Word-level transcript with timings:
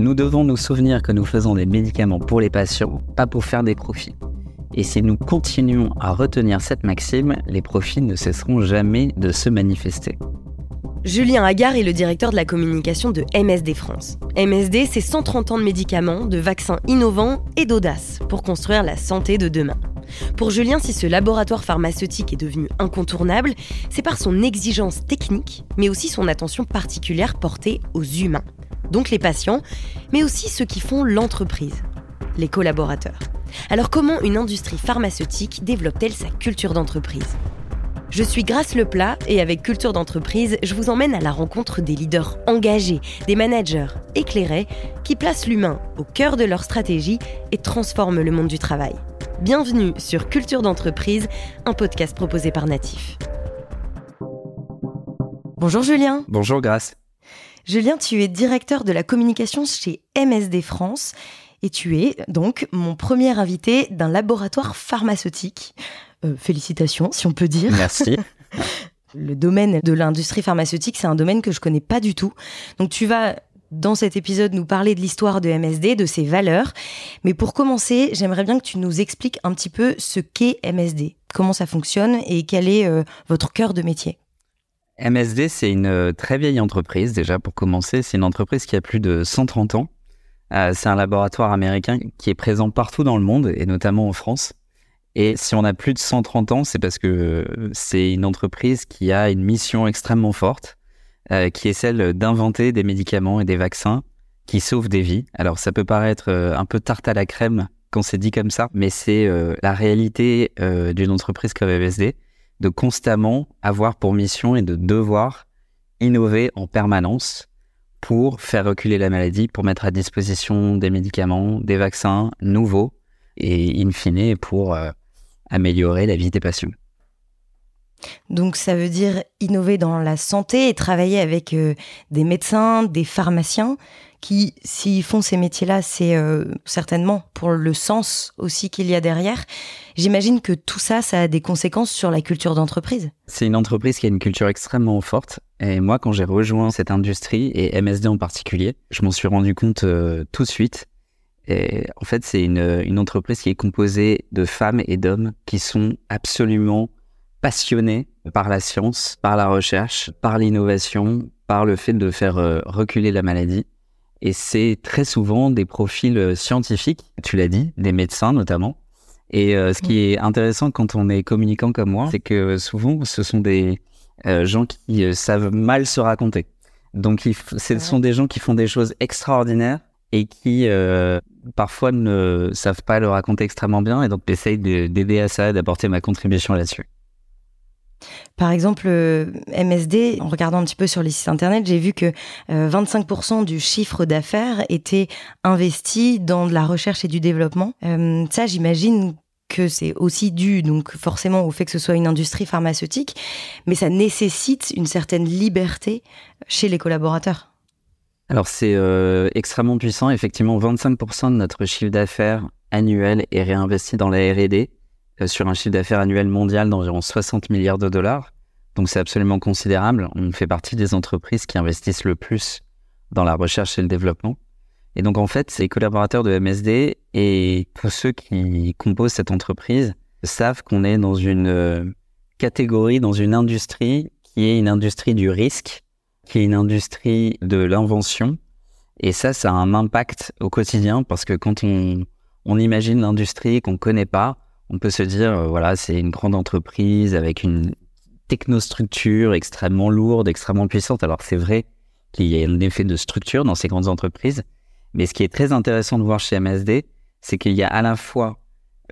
Nous 0.00 0.14
devons 0.14 0.44
nous 0.44 0.56
souvenir 0.56 1.02
que 1.02 1.12
nous 1.12 1.26
faisons 1.26 1.54
des 1.54 1.66
médicaments 1.66 2.20
pour 2.20 2.40
les 2.40 2.48
patients, 2.48 3.02
pas 3.16 3.26
pour 3.26 3.44
faire 3.44 3.62
des 3.62 3.74
profits. 3.74 4.14
Et 4.72 4.82
si 4.82 5.02
nous 5.02 5.18
continuons 5.18 5.90
à 6.00 6.12
retenir 6.12 6.62
cette 6.62 6.84
maxime, 6.84 7.36
les 7.46 7.60
profits 7.60 8.00
ne 8.00 8.16
cesseront 8.16 8.62
jamais 8.62 9.12
de 9.18 9.30
se 9.30 9.50
manifester. 9.50 10.18
Julien 11.04 11.44
Agar 11.44 11.76
est 11.76 11.82
le 11.82 11.92
directeur 11.92 12.30
de 12.30 12.36
la 12.36 12.46
communication 12.46 13.10
de 13.10 13.26
MSD 13.38 13.74
France. 13.74 14.16
MSD, 14.38 14.86
c'est 14.86 15.02
130 15.02 15.50
ans 15.50 15.58
de 15.58 15.64
médicaments, 15.64 16.24
de 16.24 16.38
vaccins 16.38 16.78
innovants 16.88 17.44
et 17.58 17.66
d'audace 17.66 18.20
pour 18.30 18.42
construire 18.42 18.82
la 18.82 18.96
santé 18.96 19.36
de 19.36 19.48
demain. 19.48 19.76
Pour 20.38 20.48
Julien, 20.48 20.78
si 20.78 20.94
ce 20.94 21.06
laboratoire 21.06 21.62
pharmaceutique 21.62 22.32
est 22.32 22.40
devenu 22.40 22.68
incontournable, 22.78 23.52
c'est 23.90 24.00
par 24.00 24.16
son 24.16 24.42
exigence 24.42 25.04
technique, 25.04 25.62
mais 25.76 25.90
aussi 25.90 26.08
son 26.08 26.26
attention 26.26 26.64
particulière 26.64 27.34
portée 27.34 27.82
aux 27.92 28.02
humains. 28.02 28.44
Donc 28.90 29.10
les 29.10 29.18
patients, 29.18 29.62
mais 30.12 30.22
aussi 30.22 30.48
ceux 30.48 30.64
qui 30.64 30.80
font 30.80 31.04
l'entreprise, 31.04 31.82
les 32.36 32.48
collaborateurs. 32.48 33.18
Alors 33.68 33.90
comment 33.90 34.20
une 34.20 34.36
industrie 34.36 34.78
pharmaceutique 34.78 35.64
développe-t-elle 35.64 36.12
sa 36.12 36.28
culture 36.28 36.72
d'entreprise? 36.72 37.36
Je 38.10 38.24
suis 38.24 38.42
Grace 38.42 38.74
Leplat 38.74 39.16
et 39.28 39.40
avec 39.40 39.62
Culture 39.62 39.92
d'entreprise, 39.92 40.58
je 40.64 40.74
vous 40.74 40.90
emmène 40.90 41.14
à 41.14 41.20
la 41.20 41.30
rencontre 41.30 41.80
des 41.80 41.94
leaders 41.94 42.38
engagés, 42.48 43.00
des 43.28 43.36
managers 43.36 43.86
éclairés 44.16 44.66
qui 45.04 45.14
placent 45.14 45.46
l'humain 45.46 45.80
au 45.96 46.02
cœur 46.02 46.36
de 46.36 46.44
leur 46.44 46.64
stratégie 46.64 47.20
et 47.52 47.58
transforment 47.58 48.22
le 48.22 48.30
monde 48.32 48.48
du 48.48 48.58
travail. 48.58 48.94
Bienvenue 49.42 49.92
sur 49.96 50.28
Culture 50.28 50.60
d'entreprise, 50.60 51.28
un 51.66 51.72
podcast 51.72 52.16
proposé 52.16 52.50
par 52.50 52.66
Natif. 52.66 53.16
Bonjour 55.56 55.82
Julien. 55.82 56.24
Bonjour 56.26 56.60
Grace. 56.60 56.99
Julien, 57.70 57.96
tu 57.98 58.20
es 58.20 58.26
directeur 58.26 58.82
de 58.82 58.90
la 58.90 59.04
communication 59.04 59.64
chez 59.64 60.02
MSD 60.18 60.60
France 60.60 61.12
et 61.62 61.70
tu 61.70 62.00
es 62.00 62.16
donc 62.26 62.66
mon 62.72 62.96
premier 62.96 63.30
invité 63.38 63.86
d'un 63.92 64.08
laboratoire 64.08 64.74
pharmaceutique. 64.74 65.76
Euh, 66.24 66.34
félicitations, 66.36 67.10
si 67.12 67.28
on 67.28 67.32
peut 67.32 67.46
dire. 67.46 67.70
Merci. 67.70 68.16
Le 69.14 69.36
domaine 69.36 69.78
de 69.84 69.92
l'industrie 69.92 70.42
pharmaceutique, 70.42 70.96
c'est 70.98 71.06
un 71.06 71.14
domaine 71.14 71.42
que 71.42 71.52
je 71.52 71.60
connais 71.60 71.80
pas 71.80 72.00
du 72.00 72.16
tout. 72.16 72.32
Donc 72.78 72.90
tu 72.90 73.06
vas 73.06 73.36
dans 73.70 73.94
cet 73.94 74.16
épisode 74.16 74.52
nous 74.52 74.66
parler 74.66 74.96
de 74.96 75.00
l'histoire 75.00 75.40
de 75.40 75.48
MSD, 75.48 75.94
de 75.94 76.06
ses 76.06 76.24
valeurs. 76.24 76.72
Mais 77.22 77.34
pour 77.34 77.54
commencer, 77.54 78.10
j'aimerais 78.14 78.42
bien 78.42 78.58
que 78.58 78.64
tu 78.64 78.78
nous 78.78 79.00
expliques 79.00 79.38
un 79.44 79.54
petit 79.54 79.70
peu 79.70 79.94
ce 79.96 80.18
qu'est 80.18 80.58
MSD, 80.64 81.14
comment 81.32 81.52
ça 81.52 81.66
fonctionne 81.66 82.18
et 82.26 82.42
quel 82.42 82.68
est 82.68 82.86
euh, 82.86 83.04
votre 83.28 83.52
cœur 83.52 83.74
de 83.74 83.82
métier. 83.82 84.18
MSD, 85.00 85.48
c'est 85.48 85.70
une 85.70 85.86
euh, 85.86 86.12
très 86.12 86.38
vieille 86.38 86.60
entreprise. 86.60 87.12
Déjà, 87.12 87.38
pour 87.38 87.54
commencer, 87.54 88.02
c'est 88.02 88.16
une 88.16 88.24
entreprise 88.24 88.66
qui 88.66 88.76
a 88.76 88.80
plus 88.80 89.00
de 89.00 89.24
130 89.24 89.74
ans. 89.74 89.88
c'est 90.50 90.88
un 90.88 90.96
laboratoire 90.96 91.52
américain 91.52 91.98
qui 92.18 92.30
est 92.30 92.34
présent 92.34 92.70
partout 92.70 93.04
dans 93.04 93.16
le 93.16 93.24
monde 93.24 93.52
et 93.54 93.66
notamment 93.66 94.08
en 94.08 94.12
France. 94.12 94.52
Et 95.14 95.36
si 95.36 95.54
on 95.54 95.64
a 95.64 95.74
plus 95.74 95.94
de 95.94 95.98
130 95.98 96.52
ans, 96.52 96.64
c'est 96.64 96.78
parce 96.78 96.98
que 96.98 97.08
euh, 97.08 97.70
c'est 97.72 98.12
une 98.12 98.24
entreprise 98.24 98.84
qui 98.84 99.12
a 99.12 99.30
une 99.30 99.42
mission 99.42 99.86
extrêmement 99.86 100.32
forte, 100.32 100.78
euh, 101.32 101.50
qui 101.50 101.68
est 101.68 101.72
celle 101.72 102.12
d'inventer 102.12 102.72
des 102.72 102.84
médicaments 102.84 103.40
et 103.40 103.44
des 103.44 103.56
vaccins 103.56 104.02
qui 104.46 104.60
sauvent 104.60 104.88
des 104.88 105.02
vies. 105.02 105.26
Alors 105.34 105.58
ça 105.58 105.72
peut 105.72 105.84
paraître 105.84 106.30
euh, 106.30 106.56
un 106.56 106.64
peu 106.64 106.80
tarte 106.80 107.08
à 107.08 107.14
la 107.14 107.26
crème 107.26 107.68
quand 107.90 108.02
c'est 108.02 108.18
dit 108.18 108.30
comme 108.30 108.50
ça, 108.50 108.68
mais 108.72 108.88
c'est 108.88 109.28
la 109.64 109.72
réalité 109.72 110.52
d'une 110.94 111.10
entreprise 111.10 111.52
comme 111.52 111.68
MSD, 111.68 112.14
de 112.60 112.68
constamment 112.68 113.48
avoir 113.62 113.96
pour 113.96 114.12
mission 114.12 114.56
et 114.56 114.62
de 114.62 114.76
devoir 114.76 115.46
innover 116.00 116.50
en 116.54 116.66
permanence 116.66 117.48
pour 118.00 118.40
faire 118.40 118.64
reculer 118.64 118.98
la 118.98 119.10
maladie, 119.10 119.48
pour 119.48 119.64
mettre 119.64 119.84
à 119.84 119.90
disposition 119.90 120.76
des 120.76 120.90
médicaments, 120.90 121.60
des 121.60 121.76
vaccins 121.76 122.30
nouveaux 122.40 122.92
et 123.36 123.82
in 123.82 123.90
fine 123.90 124.36
pour 124.36 124.76
améliorer 125.50 126.06
la 126.06 126.16
vie 126.16 126.30
des 126.30 126.40
patients. 126.40 126.70
Donc 128.30 128.56
ça 128.56 128.74
veut 128.74 128.88
dire 128.88 129.22
innover 129.40 129.78
dans 129.78 129.98
la 129.98 130.16
santé 130.16 130.68
et 130.68 130.74
travailler 130.74 131.20
avec 131.20 131.52
euh, 131.52 131.74
des 132.10 132.24
médecins, 132.24 132.82
des 132.84 133.04
pharmaciens 133.04 133.76
qui, 134.20 134.54
s'ils 134.64 135.02
font 135.02 135.22
ces 135.22 135.36
métiers-là, 135.36 135.82
c'est 135.82 136.16
euh, 136.16 136.44
certainement 136.64 137.24
pour 137.34 137.50
le 137.50 137.74
sens 137.74 138.32
aussi 138.38 138.70
qu'il 138.70 138.86
y 138.86 138.94
a 138.94 139.00
derrière. 139.00 139.44
J'imagine 139.96 140.40
que 140.40 140.52
tout 140.52 140.78
ça, 140.78 141.02
ça 141.02 141.22
a 141.22 141.28
des 141.28 141.40
conséquences 141.40 141.90
sur 141.90 142.10
la 142.10 142.20
culture 142.20 142.54
d'entreprise. 142.54 143.10
C'est 143.26 143.46
une 143.46 143.56
entreprise 143.56 143.98
qui 143.98 144.06
a 144.06 144.08
une 144.08 144.18
culture 144.18 144.48
extrêmement 144.48 145.00
forte. 145.00 145.40
Et 145.60 145.80
moi, 145.80 145.98
quand 145.98 146.12
j'ai 146.12 146.24
rejoint 146.24 146.70
cette 146.70 146.90
industrie, 146.90 147.50
et 147.54 147.80
MSD 147.80 148.08
en 148.08 148.18
particulier, 148.18 148.76
je 148.90 149.02
m'en 149.02 149.10
suis 149.10 149.28
rendu 149.28 149.54
compte 149.54 149.84
euh, 149.84 150.24
tout 150.32 150.44
de 150.44 150.48
suite 150.48 150.86
et 151.50 151.86
en 151.96 152.04
fait, 152.04 152.24
c'est 152.24 152.44
une, 152.44 152.98
entreprise 152.98 153.42
qui 153.42 153.48
est 153.48 153.54
composée 153.54 154.26
de 154.30 154.44
femmes 154.44 154.82
et 154.86 154.96
d'hommes 154.96 155.32
qui 155.46 155.58
sont 155.58 155.96
absolument 156.08 156.90
passionnés 157.40 158.08
par 158.32 158.48
la 158.48 158.60
science, 158.60 159.16
par 159.20 159.36
la 159.36 159.48
recherche, 159.48 160.12
par 160.20 160.38
l'innovation, 160.38 161.28
par 161.46 161.64
le 161.64 161.74
fait 161.74 161.94
de 161.94 162.10
faire 162.10 162.38
euh, 162.38 162.60
reculer 162.66 163.10
la 163.10 163.22
maladie. 163.22 163.66
Et 164.22 164.32
c'est 164.32 164.78
très 164.82 165.04
souvent 165.04 165.50
des 165.50 165.64
profils 165.64 166.16
euh, 166.18 166.34
scientifiques, 166.34 167.04
tu 167.22 167.36
l'as 167.36 167.48
dit, 167.48 167.72
des 167.76 167.92
médecins 167.92 168.32
notamment. 168.32 168.76
Et 169.30 169.56
euh, 169.56 169.72
ce 169.72 169.80
qui 169.80 170.00
est 170.00 170.18
intéressant 170.18 170.70
quand 170.70 170.94
on 170.94 171.08
est 171.08 171.22
communicant 171.22 171.72
comme 171.72 171.90
moi, 171.90 172.08
c'est 172.10 172.18
que 172.18 172.58
souvent, 172.58 173.04
ce 173.04 173.22
sont 173.22 173.38
des 173.40 173.80
gens 174.24 174.66
qui 174.66 175.14
savent 175.14 175.54
mal 175.54 175.86
se 175.86 176.00
raconter. 176.00 176.46
Donc, 176.94 177.28
ce 177.56 177.78
sont 177.78 178.00
des 178.00 178.12
gens 178.12 178.26
qui 178.26 178.40
font 178.40 178.54
des 178.54 178.66
choses 178.66 178.94
extraordinaires 179.00 179.78
et 180.12 180.26
qui 180.26 180.66
euh, 180.68 181.20
parfois 181.54 181.92
ne 181.92 182.50
savent 182.52 182.82
pas 182.82 182.98
le 182.98 183.08
raconter 183.08 183.44
extrêmement 183.44 183.82
bien. 183.82 184.02
Et 184.02 184.08
donc, 184.08 184.22
j'essaye 184.26 184.58
d'aider 184.58 185.20
à 185.20 185.28
ça, 185.28 185.52
d'apporter 185.52 185.88
ma 185.88 186.00
contribution 186.00 186.54
là-dessus. 186.54 186.88
Par 188.36 188.50
exemple, 188.50 188.84
euh, 188.86 189.26
MSD, 189.48 190.18
en 190.20 190.28
regardant 190.28 190.58
un 190.58 190.64
petit 190.64 190.76
peu 190.76 190.86
sur 190.86 191.02
les 191.02 191.10
sites 191.10 191.28
internet, 191.28 191.66
j'ai 191.66 191.78
vu 191.78 191.92
que 191.92 192.12
25% 192.48 193.42
euh, 193.42 193.44
du 193.44 193.60
chiffre 193.60 194.04
d'affaires 194.04 194.64
était 194.68 195.08
investi 195.44 196.20
dans 196.20 196.46
de 196.46 196.52
la 196.52 196.64
recherche 196.64 197.04
et 197.04 197.08
du 197.08 197.20
développement. 197.20 197.74
ça, 198.30 198.46
j'imagine 198.46 199.14
que 199.50 199.68
c'est 199.68 199.92
aussi 199.96 200.30
dû 200.30 200.62
donc 200.62 200.96
forcément 200.96 201.44
au 201.44 201.50
fait 201.50 201.66
que 201.66 201.72
ce 201.72 201.78
soit 201.78 201.96
une 201.96 202.06
industrie 202.06 202.46
pharmaceutique, 202.46 203.16
mais 203.66 203.74
ça 203.74 203.90
nécessite 203.90 204.72
une 204.76 204.86
certaine 204.86 205.26
liberté 205.26 206.02
chez 206.46 206.68
les 206.68 206.78
collaborateurs. 206.78 207.52
Alors 208.30 208.46
c'est 208.46 208.74
euh, 208.74 209.28
extrêmement 209.34 209.76
puissant. 209.76 210.08
Effectivement, 210.08 210.58
25% 210.58 211.32
de 211.32 211.36
notre 211.36 211.66
chiffre 211.66 211.90
d'affaires 211.90 212.48
annuel 212.70 213.26
est 213.32 213.42
réinvesti 213.42 213.96
dans 213.96 214.08
la 214.08 214.18
R&D 214.32 214.70
euh, 214.70 214.79
sur 215.26 215.48
un 215.48 215.54
chiffre 215.54 215.70
d'affaires 215.70 216.00
annuel 216.00 216.28
mondial 216.28 216.68
d'environ 216.70 217.00
60 217.00 217.50
milliards 217.50 217.78
de 217.78 217.88
dollars. 217.88 218.32
Donc 218.76 218.88
c'est 218.88 218.98
absolument 218.98 219.38
considérable. 219.38 220.08
On 220.14 220.32
fait 220.32 220.46
partie 220.46 220.76
des 220.76 220.94
entreprises 220.94 221.46
qui 221.46 221.58
investissent 221.58 222.04
le 222.04 222.14
plus 222.14 222.60
dans 223.12 223.24
la 223.24 223.34
recherche 223.34 223.78
et 223.78 223.82
le 223.82 223.88
développement. 223.88 224.36
Et 224.96 225.02
donc 225.02 225.18
en 225.18 225.26
fait, 225.26 225.50
ces 225.50 225.68
collaborateurs 225.68 226.22
de 226.22 226.38
MSD 226.38 226.96
et 227.14 227.68
tous 227.74 227.90
ceux 227.90 228.12
qui 228.12 228.74
composent 228.78 229.12
cette 229.12 229.30
entreprise 229.30 229.94
savent 230.22 230.62
qu'on 230.62 230.84
est 230.84 230.98
dans 230.98 231.14
une 231.14 231.46
euh, 231.46 231.84
catégorie, 232.38 233.00
dans 233.00 233.12
une 233.12 233.34
industrie 233.34 234.10
qui 234.22 234.44
est 234.44 234.58
une 234.58 234.68
industrie 234.68 235.14
du 235.14 235.30
risque 235.30 235.82
qui 236.30 236.38
est 236.38 236.44
une 236.44 236.54
industrie 236.54 237.38
de 237.42 237.56
l'invention. 237.56 238.38
Et 239.00 239.12
ça, 239.12 239.32
ça 239.32 239.50
a 239.50 239.54
un 239.54 239.74
impact 239.74 240.32
au 240.40 240.48
quotidien 240.48 241.02
parce 241.02 241.24
que 241.24 241.32
quand 241.32 241.64
on, 241.64 242.04
on 242.44 242.58
imagine 242.58 243.00
l'industrie 243.00 243.60
qu'on 243.60 243.72
ne 243.72 243.78
connaît 243.78 244.06
pas, 244.06 244.36
on 244.70 244.78
peut 244.78 244.90
se 244.90 245.02
dire, 245.02 245.36
euh, 245.36 245.46
voilà, 245.48 245.76
c'est 245.76 245.98
une 245.98 246.10
grande 246.10 246.34
entreprise 246.34 247.14
avec 247.14 247.42
une 247.42 247.74
technostructure 248.28 249.34
extrêmement 249.34 249.90
lourde, 249.90 250.28
extrêmement 250.28 250.68
puissante. 250.68 251.02
Alors 251.02 251.22
c'est 251.22 251.36
vrai 251.36 251.66
qu'il 252.12 252.26
y 252.26 252.42
a 252.42 252.48
un 252.48 252.60
effet 252.60 252.84
de 252.84 252.96
structure 252.96 253.44
dans 253.44 253.56
ces 253.56 253.68
grandes 253.68 253.88
entreprises, 253.88 254.44
mais 254.94 255.06
ce 255.06 255.14
qui 255.14 255.24
est 255.24 255.32
très 255.32 255.52
intéressant 255.52 255.98
de 255.98 256.04
voir 256.04 256.20
chez 256.20 256.38
MSD, 256.38 256.86
c'est 257.20 257.36
qu'il 257.36 257.52
y 257.52 257.62
a 257.62 257.66
à 257.66 257.82
la 257.82 257.96
fois 257.96 258.40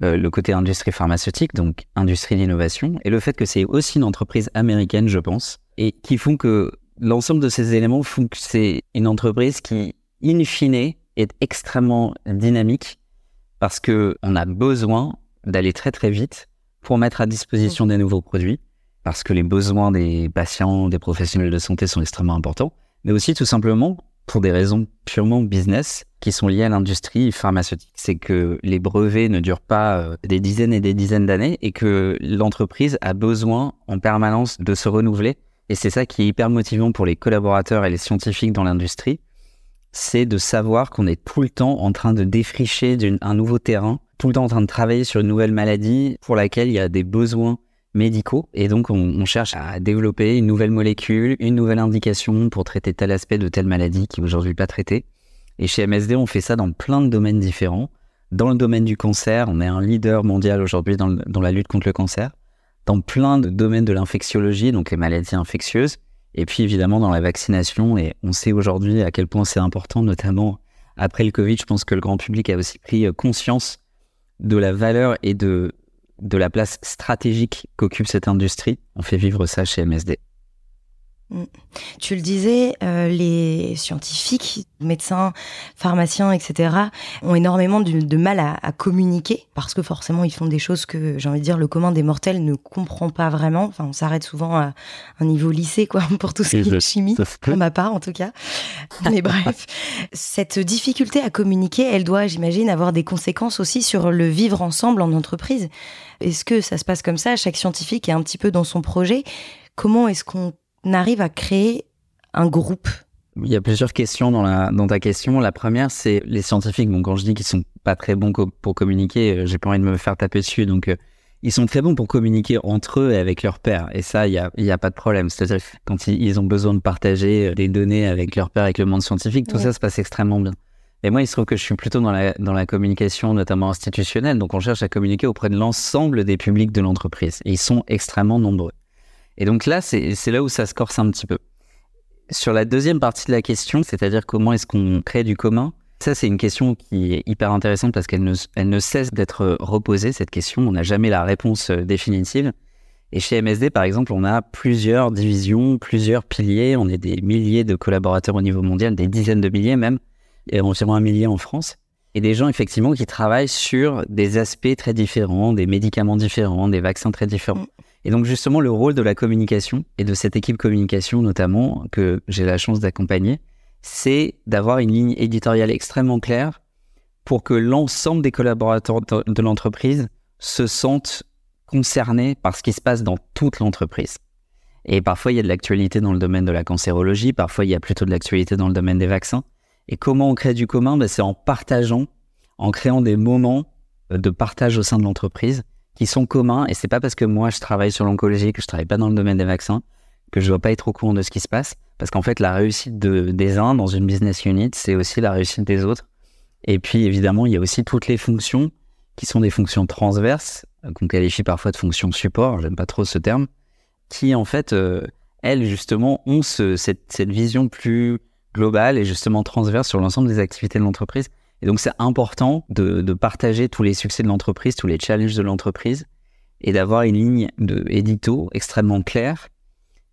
euh, 0.02 0.16
le 0.16 0.30
côté 0.30 0.52
industrie 0.52 0.92
pharmaceutique, 0.92 1.54
donc 1.54 1.84
industrie 1.94 2.36
d'innovation, 2.36 2.98
et 3.04 3.10
le 3.10 3.20
fait 3.20 3.34
que 3.34 3.44
c'est 3.44 3.64
aussi 3.64 3.98
une 3.98 4.04
entreprise 4.04 4.50
américaine, 4.54 5.08
je 5.08 5.18
pense, 5.18 5.58
et 5.76 5.92
qui 5.92 6.18
font 6.18 6.36
que 6.36 6.72
l'ensemble 7.00 7.40
de 7.40 7.48
ces 7.48 7.74
éléments 7.74 8.02
font 8.02 8.26
que 8.26 8.36
c'est 8.36 8.82
une 8.94 9.06
entreprise 9.06 9.60
qui, 9.60 9.94
in 10.22 10.44
fine, 10.44 10.74
est 10.74 11.32
extrêmement 11.40 12.14
dynamique 12.26 12.98
parce 13.60 13.80
que 13.80 14.16
on 14.22 14.36
a 14.36 14.44
besoin 14.44 15.14
d'aller 15.48 15.72
très 15.72 15.90
très 15.90 16.10
vite 16.10 16.48
pour 16.80 16.98
mettre 16.98 17.20
à 17.20 17.26
disposition 17.26 17.86
des 17.86 17.98
nouveaux 17.98 18.22
produits 18.22 18.60
parce 19.02 19.22
que 19.22 19.32
les 19.32 19.42
besoins 19.42 19.90
des 19.90 20.28
patients, 20.28 20.88
des 20.88 20.98
professionnels 20.98 21.50
de 21.50 21.58
santé 21.58 21.86
sont 21.86 22.00
extrêmement 22.00 22.34
importants, 22.34 22.72
mais 23.04 23.12
aussi 23.12 23.34
tout 23.34 23.46
simplement 23.46 23.96
pour 24.26 24.42
des 24.42 24.52
raisons 24.52 24.86
purement 25.06 25.40
business 25.42 26.04
qui 26.20 26.30
sont 26.30 26.48
liées 26.48 26.64
à 26.64 26.68
l'industrie 26.68 27.32
pharmaceutique. 27.32 27.94
C'est 27.96 28.16
que 28.16 28.58
les 28.62 28.78
brevets 28.78 29.30
ne 29.30 29.40
durent 29.40 29.62
pas 29.62 29.98
euh, 29.98 30.16
des 30.22 30.40
dizaines 30.40 30.74
et 30.74 30.80
des 30.80 30.92
dizaines 30.92 31.24
d'années 31.24 31.56
et 31.62 31.72
que 31.72 32.18
l'entreprise 32.20 32.98
a 33.00 33.14
besoin 33.14 33.72
en 33.86 33.98
permanence 33.98 34.58
de 34.58 34.74
se 34.74 34.88
renouveler 34.88 35.38
et 35.68 35.74
c'est 35.74 35.90
ça 35.90 36.06
qui 36.06 36.22
est 36.22 36.26
hyper 36.26 36.50
motivant 36.50 36.92
pour 36.92 37.06
les 37.06 37.16
collaborateurs 37.16 37.84
et 37.84 37.90
les 37.90 37.98
scientifiques 37.98 38.52
dans 38.52 38.64
l'industrie. 38.64 39.20
c'est 39.92 40.26
de 40.26 40.38
savoir 40.38 40.90
qu'on 40.90 41.06
est 41.06 41.22
tout 41.24 41.40
le 41.40 41.48
temps 41.48 41.80
en 41.80 41.92
train 41.92 42.12
de 42.12 42.24
défricher 42.24 42.96
un 43.22 43.34
nouveau 43.34 43.58
terrain, 43.58 44.00
tout 44.18 44.26
le 44.26 44.34
temps 44.34 44.44
en 44.44 44.48
train 44.48 44.60
de 44.60 44.66
travailler 44.66 45.04
sur 45.04 45.20
une 45.20 45.28
nouvelle 45.28 45.52
maladie 45.52 46.18
pour 46.20 46.36
laquelle 46.36 46.68
il 46.68 46.74
y 46.74 46.78
a 46.78 46.88
des 46.88 47.04
besoins 47.04 47.58
médicaux. 47.94 48.48
Et 48.52 48.68
donc, 48.68 48.90
on, 48.90 49.24
cherche 49.24 49.54
à 49.54 49.80
développer 49.80 50.36
une 50.36 50.46
nouvelle 50.46 50.70
molécule, 50.70 51.36
une 51.38 51.54
nouvelle 51.54 51.78
indication 51.78 52.50
pour 52.50 52.64
traiter 52.64 52.92
tel 52.92 53.12
aspect 53.12 53.38
de 53.38 53.48
telle 53.48 53.66
maladie 53.66 54.06
qui 54.08 54.20
est 54.20 54.24
aujourd'hui 54.24 54.54
pas 54.54 54.66
traitée. 54.66 55.06
Et 55.58 55.66
chez 55.66 55.86
MSD, 55.86 56.16
on 56.16 56.26
fait 56.26 56.40
ça 56.40 56.56
dans 56.56 56.70
plein 56.72 57.00
de 57.00 57.08
domaines 57.08 57.40
différents. 57.40 57.90
Dans 58.30 58.50
le 58.50 58.56
domaine 58.56 58.84
du 58.84 58.96
cancer, 58.96 59.46
on 59.48 59.60
est 59.60 59.66
un 59.66 59.80
leader 59.80 60.22
mondial 60.24 60.60
aujourd'hui 60.60 60.96
dans, 60.96 61.08
dans, 61.08 61.40
la 61.40 61.50
lutte 61.50 61.68
contre 61.68 61.86
le 61.86 61.92
cancer. 61.92 62.30
Dans 62.86 63.00
plein 63.00 63.38
de 63.38 63.48
domaines 63.48 63.84
de 63.84 63.92
l'infectiologie, 63.92 64.72
donc 64.72 64.90
les 64.90 64.96
maladies 64.96 65.34
infectieuses. 65.34 65.96
Et 66.34 66.44
puis 66.44 66.62
évidemment 66.62 67.00
dans 67.00 67.10
la 67.10 67.20
vaccination. 67.20 67.96
Et 67.96 68.14
on 68.22 68.32
sait 68.32 68.52
aujourd'hui 68.52 69.02
à 69.02 69.10
quel 69.10 69.26
point 69.26 69.44
c'est 69.44 69.60
important, 69.60 70.02
notamment 70.02 70.58
après 70.96 71.24
le 71.24 71.30
Covid. 71.30 71.56
Je 71.58 71.64
pense 71.64 71.84
que 71.84 71.94
le 71.94 72.00
grand 72.00 72.16
public 72.16 72.50
a 72.50 72.56
aussi 72.56 72.78
pris 72.78 73.06
euh, 73.06 73.12
conscience 73.12 73.78
de 74.40 74.56
la 74.56 74.72
valeur 74.72 75.16
et 75.22 75.34
de, 75.34 75.72
de 76.20 76.38
la 76.38 76.50
place 76.50 76.78
stratégique 76.82 77.68
qu'occupe 77.76 78.06
cette 78.06 78.28
industrie. 78.28 78.78
On 78.96 79.02
fait 79.02 79.16
vivre 79.16 79.46
ça 79.46 79.64
chez 79.64 79.84
MSD. 79.84 80.18
Mm. 81.30 81.44
Tu 82.00 82.14
le 82.14 82.22
disais, 82.22 82.74
euh, 82.82 83.08
les 83.08 83.76
scientifiques, 83.76 84.66
médecins, 84.80 85.32
pharmaciens, 85.76 86.32
etc., 86.32 86.74
ont 87.22 87.34
énormément 87.34 87.80
de, 87.80 88.16
mal 88.16 88.40
à, 88.40 88.72
communiquer 88.72 89.46
parce 89.54 89.74
que 89.74 89.82
forcément 89.82 90.24
ils 90.24 90.32
font 90.32 90.46
des 90.46 90.58
choses 90.58 90.86
que, 90.86 91.18
j'ai 91.18 91.28
envie 91.28 91.40
de 91.40 91.44
dire, 91.44 91.58
le 91.58 91.66
commun 91.66 91.92
des 91.92 92.02
mortels 92.02 92.44
ne 92.44 92.54
comprend 92.54 93.10
pas 93.10 93.28
vraiment. 93.28 93.64
Enfin, 93.64 93.84
on 93.84 93.92
s'arrête 93.92 94.24
souvent 94.24 94.56
à 94.56 94.72
un 95.20 95.24
niveau 95.24 95.50
lycée, 95.50 95.86
quoi, 95.86 96.02
pour 96.18 96.32
tout 96.32 96.44
ce 96.44 96.56
qui 96.56 96.74
est 96.74 96.80
chimie, 96.80 97.16
pour 97.40 97.56
ma 97.56 97.70
part 97.70 97.92
en 97.92 98.00
tout 98.00 98.12
cas. 98.12 98.32
Mais 99.10 99.22
bref, 99.22 99.66
cette 100.12 100.58
difficulté 100.58 101.20
à 101.20 101.30
communiquer, 101.30 101.82
elle 101.82 102.04
doit, 102.04 102.26
j'imagine, 102.26 102.70
avoir 102.70 102.92
des 102.92 103.04
conséquences 103.04 103.60
aussi 103.60 103.82
sur 103.82 104.10
le 104.10 104.28
vivre 104.28 104.62
ensemble 104.62 105.02
en 105.02 105.12
entreprise. 105.12 105.68
Est-ce 106.20 106.44
que 106.44 106.60
ça 106.60 106.78
se 106.78 106.84
passe 106.84 107.02
comme 107.02 107.18
ça? 107.18 107.36
Chaque 107.36 107.56
scientifique 107.56 108.08
est 108.08 108.12
un 108.12 108.22
petit 108.22 108.38
peu 108.38 108.50
dans 108.50 108.64
son 108.64 108.82
projet. 108.82 109.24
Comment 109.76 110.08
est-ce 110.08 110.24
qu'on 110.24 110.52
arrive 110.94 111.20
à 111.20 111.28
créer 111.28 111.84
un 112.34 112.46
groupe 112.46 112.88
il 113.44 113.52
y 113.52 113.56
a 113.56 113.60
plusieurs 113.60 113.92
questions 113.92 114.30
dans, 114.30 114.42
la, 114.42 114.70
dans 114.72 114.86
ta 114.86 114.98
question. 114.98 115.40
La 115.40 115.52
première, 115.52 115.90
c'est 115.90 116.22
les 116.26 116.42
scientifiques. 116.42 116.90
Bon, 116.90 117.02
quand 117.02 117.16
je 117.16 117.24
dis 117.24 117.34
qu'ils 117.34 117.46
sont 117.46 117.62
pas 117.84 117.96
très 117.96 118.14
bons 118.14 118.32
pour 118.32 118.74
communiquer, 118.74 119.38
euh, 119.38 119.46
j'ai 119.46 119.58
pas 119.58 119.70
envie 119.70 119.78
de 119.78 119.84
me 119.84 119.96
faire 119.96 120.16
taper 120.16 120.40
dessus. 120.40 120.66
Donc, 120.66 120.88
euh, 120.88 120.96
ils 121.42 121.52
sont 121.52 121.66
très 121.66 121.82
bons 121.82 121.94
pour 121.94 122.08
communiquer 122.08 122.58
entre 122.64 123.00
eux 123.00 123.12
et 123.12 123.16
avec 123.16 123.42
leurs 123.42 123.60
pairs. 123.60 123.88
Et 123.92 124.02
ça, 124.02 124.26
il 124.26 124.32
n'y 124.32 124.38
a, 124.38 124.50
y 124.56 124.70
a 124.70 124.78
pas 124.78 124.90
de 124.90 124.94
problème. 124.94 125.30
C'est-à-dire 125.30 125.64
quand 125.84 126.08
ils, 126.08 126.40
ont 126.40 126.44
besoin 126.44 126.74
de 126.74 126.80
partager 126.80 127.48
euh, 127.48 127.54
des 127.54 127.68
données 127.68 128.06
avec 128.06 128.34
leurs 128.34 128.50
pairs, 128.50 128.64
avec 128.64 128.78
le 128.78 128.86
monde 128.86 129.02
scientifique, 129.02 129.46
tout 129.46 129.58
ça 129.58 129.72
se 129.72 129.78
passe 129.78 129.98
extrêmement 129.98 130.40
bien. 130.40 130.52
Et 131.04 131.10
moi, 131.10 131.22
il 131.22 131.28
se 131.28 131.32
trouve 131.32 131.44
que 131.44 131.56
je 131.56 131.62
suis 131.62 131.76
plutôt 131.76 132.00
dans 132.00 132.10
la, 132.10 132.32
dans 132.40 132.52
la 132.52 132.66
communication, 132.66 133.32
notamment 133.32 133.70
institutionnelle. 133.70 134.36
Donc, 134.38 134.52
on 134.52 134.58
cherche 134.58 134.82
à 134.82 134.88
communiquer 134.88 135.28
auprès 135.28 135.48
de 135.48 135.56
l'ensemble 135.56 136.24
des 136.24 136.36
publics 136.36 136.72
de 136.72 136.80
l'entreprise. 136.80 137.38
Et 137.44 137.52
ils 137.52 137.58
sont 137.58 137.84
extrêmement 137.86 138.40
nombreux. 138.40 138.72
Et 139.38 139.44
donc 139.44 139.66
là, 139.66 139.80
c'est 139.80 140.30
là 140.30 140.42
où 140.42 140.48
ça 140.48 140.66
se 140.66 140.74
corse 140.74 140.98
un 140.98 141.10
petit 141.10 141.26
peu. 141.26 141.38
Sur 142.30 142.52
la 142.52 142.64
deuxième 142.64 143.00
partie 143.00 143.26
de 143.26 143.32
la 143.32 143.40
question, 143.40 143.82
c'est-à-dire 143.82 144.26
comment 144.26 144.52
est-ce 144.52 144.66
qu'on 144.66 145.00
crée 145.00 145.24
du 145.24 145.36
commun, 145.36 145.72
ça 146.00 146.14
c'est 146.14 146.26
une 146.26 146.36
question 146.36 146.74
qui 146.74 147.14
est 147.14 147.22
hyper 147.24 147.52
intéressante 147.52 147.94
parce 147.94 148.06
qu'elle 148.06 148.22
ne, 148.22 148.80
cesse 148.80 149.14
d'être 149.14 149.56
reposée, 149.60 150.12
cette 150.12 150.30
question. 150.30 150.62
On 150.62 150.72
n'a 150.72 150.82
jamais 150.82 151.08
la 151.08 151.22
réponse 151.22 151.70
euh, 151.70 151.84
définitive. 151.84 152.52
Et 153.12 153.20
chez 153.20 153.40
MSD, 153.40 153.70
par 153.70 153.84
exemple, 153.84 154.12
on 154.12 154.24
a 154.24 154.42
plusieurs 154.42 155.12
divisions, 155.12 155.78
plusieurs 155.78 156.24
piliers. 156.24 156.76
On 156.76 156.88
est 156.88 156.98
des 156.98 157.22
milliers 157.22 157.64
de 157.64 157.76
collaborateurs 157.76 158.34
au 158.34 158.42
niveau 158.42 158.60
mondial, 158.60 158.94
des 158.94 159.06
dizaines 159.06 159.40
de 159.40 159.48
milliers 159.48 159.76
même, 159.76 159.98
et 160.50 160.60
environ 160.60 160.94
un 160.94 161.00
millier 161.00 161.26
en 161.26 161.38
France. 161.38 161.76
Et 162.14 162.20
des 162.20 162.34
gens, 162.34 162.48
effectivement, 162.48 162.92
qui 162.92 163.06
travaillent 163.06 163.48
sur 163.48 164.04
des 164.08 164.36
aspects 164.36 164.76
très 164.76 164.92
différents, 164.92 165.52
des 165.52 165.66
médicaments 165.66 166.16
différents, 166.16 166.68
des 166.68 166.80
vaccins 166.80 167.12
très 167.12 167.26
différents. 167.26 167.66
Et 168.04 168.10
donc 168.10 168.24
justement, 168.24 168.60
le 168.60 168.70
rôle 168.70 168.94
de 168.94 169.02
la 169.02 169.14
communication 169.14 169.84
et 169.98 170.04
de 170.04 170.14
cette 170.14 170.36
équipe 170.36 170.56
communication 170.56 171.22
notamment, 171.22 171.84
que 171.90 172.22
j'ai 172.28 172.44
la 172.44 172.58
chance 172.58 172.80
d'accompagner, 172.80 173.40
c'est 173.82 174.34
d'avoir 174.46 174.78
une 174.78 174.92
ligne 174.92 175.14
éditoriale 175.16 175.70
extrêmement 175.70 176.20
claire 176.20 176.60
pour 177.24 177.42
que 177.42 177.54
l'ensemble 177.54 178.22
des 178.22 178.32
collaborateurs 178.32 179.00
de 179.02 179.42
l'entreprise 179.42 180.08
se 180.38 180.66
sentent 180.66 181.24
concernés 181.66 182.34
par 182.34 182.56
ce 182.56 182.62
qui 182.62 182.72
se 182.72 182.80
passe 182.80 183.02
dans 183.02 183.18
toute 183.34 183.58
l'entreprise. 183.58 184.16
Et 184.86 185.02
parfois, 185.02 185.32
il 185.32 185.36
y 185.36 185.38
a 185.38 185.42
de 185.42 185.48
l'actualité 185.48 186.00
dans 186.00 186.12
le 186.12 186.18
domaine 186.18 186.46
de 186.46 186.52
la 186.52 186.64
cancérologie, 186.64 187.34
parfois, 187.34 187.66
il 187.66 187.68
y 187.68 187.74
a 187.74 187.80
plutôt 187.80 188.06
de 188.06 188.10
l'actualité 188.10 188.56
dans 188.56 188.68
le 188.68 188.72
domaine 188.72 188.96
des 188.96 189.06
vaccins. 189.06 189.44
Et 189.88 189.98
comment 189.98 190.30
on 190.30 190.34
crée 190.34 190.54
du 190.54 190.66
commun? 190.66 190.96
Ben, 190.96 191.08
C'est 191.08 191.22
en 191.22 191.34
partageant, 191.34 192.06
en 192.56 192.70
créant 192.70 193.02
des 193.02 193.16
moments 193.16 193.66
de 194.10 194.30
partage 194.30 194.78
au 194.78 194.82
sein 194.82 194.96
de 194.96 195.02
l'entreprise 195.02 195.62
qui 195.98 196.06
sont 196.06 196.26
communs. 196.26 196.64
Et 196.68 196.74
c'est 196.74 196.86
pas 196.86 197.00
parce 197.00 197.16
que 197.16 197.24
moi 197.24 197.50
je 197.50 197.58
travaille 197.58 197.90
sur 197.90 198.04
l'oncologie, 198.04 198.52
que 198.52 198.62
je 198.62 198.68
travaille 198.68 198.86
pas 198.86 198.98
dans 198.98 199.08
le 199.08 199.16
domaine 199.16 199.36
des 199.36 199.44
vaccins, 199.44 199.82
que 200.30 200.40
je 200.40 200.46
dois 200.46 200.60
pas 200.60 200.70
être 200.70 200.86
au 200.86 200.92
courant 200.92 201.12
de 201.12 201.22
ce 201.22 201.30
qui 201.30 201.40
se 201.40 201.48
passe. 201.48 201.74
Parce 201.98 202.12
qu'en 202.12 202.22
fait, 202.22 202.38
la 202.38 202.54
réussite 202.54 203.00
de, 203.00 203.32
des 203.32 203.58
uns 203.58 203.74
dans 203.74 203.88
une 203.88 204.06
business 204.06 204.44
unit, 204.44 204.70
c'est 204.74 204.94
aussi 204.94 205.20
la 205.20 205.32
réussite 205.32 205.64
des 205.64 205.84
autres. 205.84 206.06
Et 206.64 206.78
puis 206.78 207.04
évidemment, 207.04 207.46
il 207.46 207.52
y 207.52 207.56
a 207.56 207.60
aussi 207.60 207.82
toutes 207.82 208.06
les 208.06 208.16
fonctions 208.16 208.70
qui 209.16 209.26
sont 209.26 209.40
des 209.40 209.50
fonctions 209.50 209.86
transverses, 209.86 210.66
euh, 210.84 210.92
qu'on 210.92 211.08
qualifie 211.08 211.42
parfois 211.42 211.72
de 211.72 211.76
fonctions 211.76 212.12
support, 212.12 212.60
j'aime 212.60 212.76
pas 212.76 212.86
trop 212.86 213.04
ce 213.04 213.18
terme, 213.18 213.48
qui 214.08 214.36
en 214.36 214.44
fait, 214.44 214.72
euh, 214.72 215.04
elles 215.42 215.64
justement 215.64 216.22
ont 216.26 216.42
ce, 216.42 216.76
cette, 216.76 217.12
cette 217.12 217.32
vision 217.32 217.68
plus 217.68 218.20
globale 218.54 218.98
et 218.98 219.04
justement 219.04 219.42
transverse 219.42 219.88
sur 219.88 219.98
l'ensemble 219.98 220.28
des 220.28 220.38
activités 220.38 220.78
de 220.78 220.84
l'entreprise. 220.84 221.28
Et 221.62 221.66
donc, 221.66 221.80
c'est 221.80 221.92
important 221.98 222.64
de, 222.68 223.12
partager 223.14 223.68
tous 223.68 223.82
les 223.82 223.94
succès 223.94 224.22
de 224.22 224.28
l'entreprise, 224.28 224.76
tous 224.76 224.86
les 224.86 224.98
challenges 224.98 225.34
de 225.34 225.42
l'entreprise, 225.42 226.06
et 226.60 226.72
d'avoir 226.72 227.02
une 227.02 227.16
ligne 227.16 227.48
de 227.58 227.84
édito 227.88 228.48
extrêmement 228.52 229.02
claire 229.02 229.48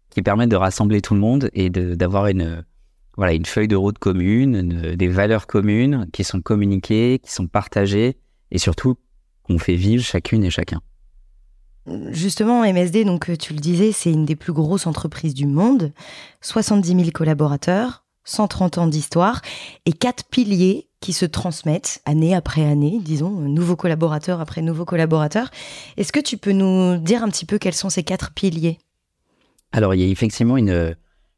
qui 0.09 0.21
permet 0.21 0.47
de 0.47 0.55
rassembler 0.55 1.01
tout 1.01 1.13
le 1.13 1.19
monde 1.19 1.49
et 1.53 1.69
d'avoir 1.69 2.27
une, 2.27 2.63
voilà, 3.17 3.33
une 3.33 3.45
feuille 3.45 3.67
de 3.67 3.75
route 3.75 3.97
commune, 3.97 4.95
des 4.95 5.07
valeurs 5.07 5.47
communes 5.47 6.07
qui 6.13 6.23
sont 6.23 6.41
communiquées, 6.41 7.19
qui 7.23 7.31
sont 7.31 7.47
partagées, 7.47 8.17
et 8.51 8.57
surtout 8.57 8.95
qu'on 9.43 9.59
fait 9.59 9.75
vivre 9.75 10.03
chacune 10.03 10.43
et 10.43 10.49
chacun. 10.49 10.81
Justement, 12.09 12.61
MSD, 12.61 13.05
donc 13.05 13.37
tu 13.37 13.53
le 13.53 13.59
disais, 13.59 13.91
c'est 13.91 14.11
une 14.11 14.25
des 14.25 14.35
plus 14.35 14.53
grosses 14.53 14.87
entreprises 14.87 15.35
du 15.35 15.45
monde, 15.45 15.91
70 16.41 16.87
000 16.87 17.11
collaborateurs, 17.13 18.04
130 18.25 18.77
ans 18.79 18.87
d'histoire 18.87 19.41
et 19.85 19.93
quatre 19.93 20.25
piliers 20.25 20.87
qui 20.99 21.13
se 21.13 21.25
transmettent 21.25 22.01
année 22.05 22.35
après 22.35 22.65
année, 22.65 22.99
disons, 23.01 23.29
nouveaux 23.29 23.75
collaborateurs 23.75 24.41
après 24.41 24.61
nouveaux 24.61 24.85
collaborateurs. 24.85 25.51
Est-ce 25.97 26.11
que 26.11 26.19
tu 26.19 26.37
peux 26.37 26.51
nous 26.51 26.97
dire 26.97 27.23
un 27.23 27.29
petit 27.29 27.45
peu 27.45 27.59
quels 27.59 27.75
sont 27.75 27.89
ces 27.89 28.03
quatre 28.03 28.31
piliers? 28.33 28.79
Alors, 29.71 29.93
il 29.93 30.01
y 30.01 30.03
a 30.03 30.07
effectivement 30.07 30.57
une, 30.57 30.95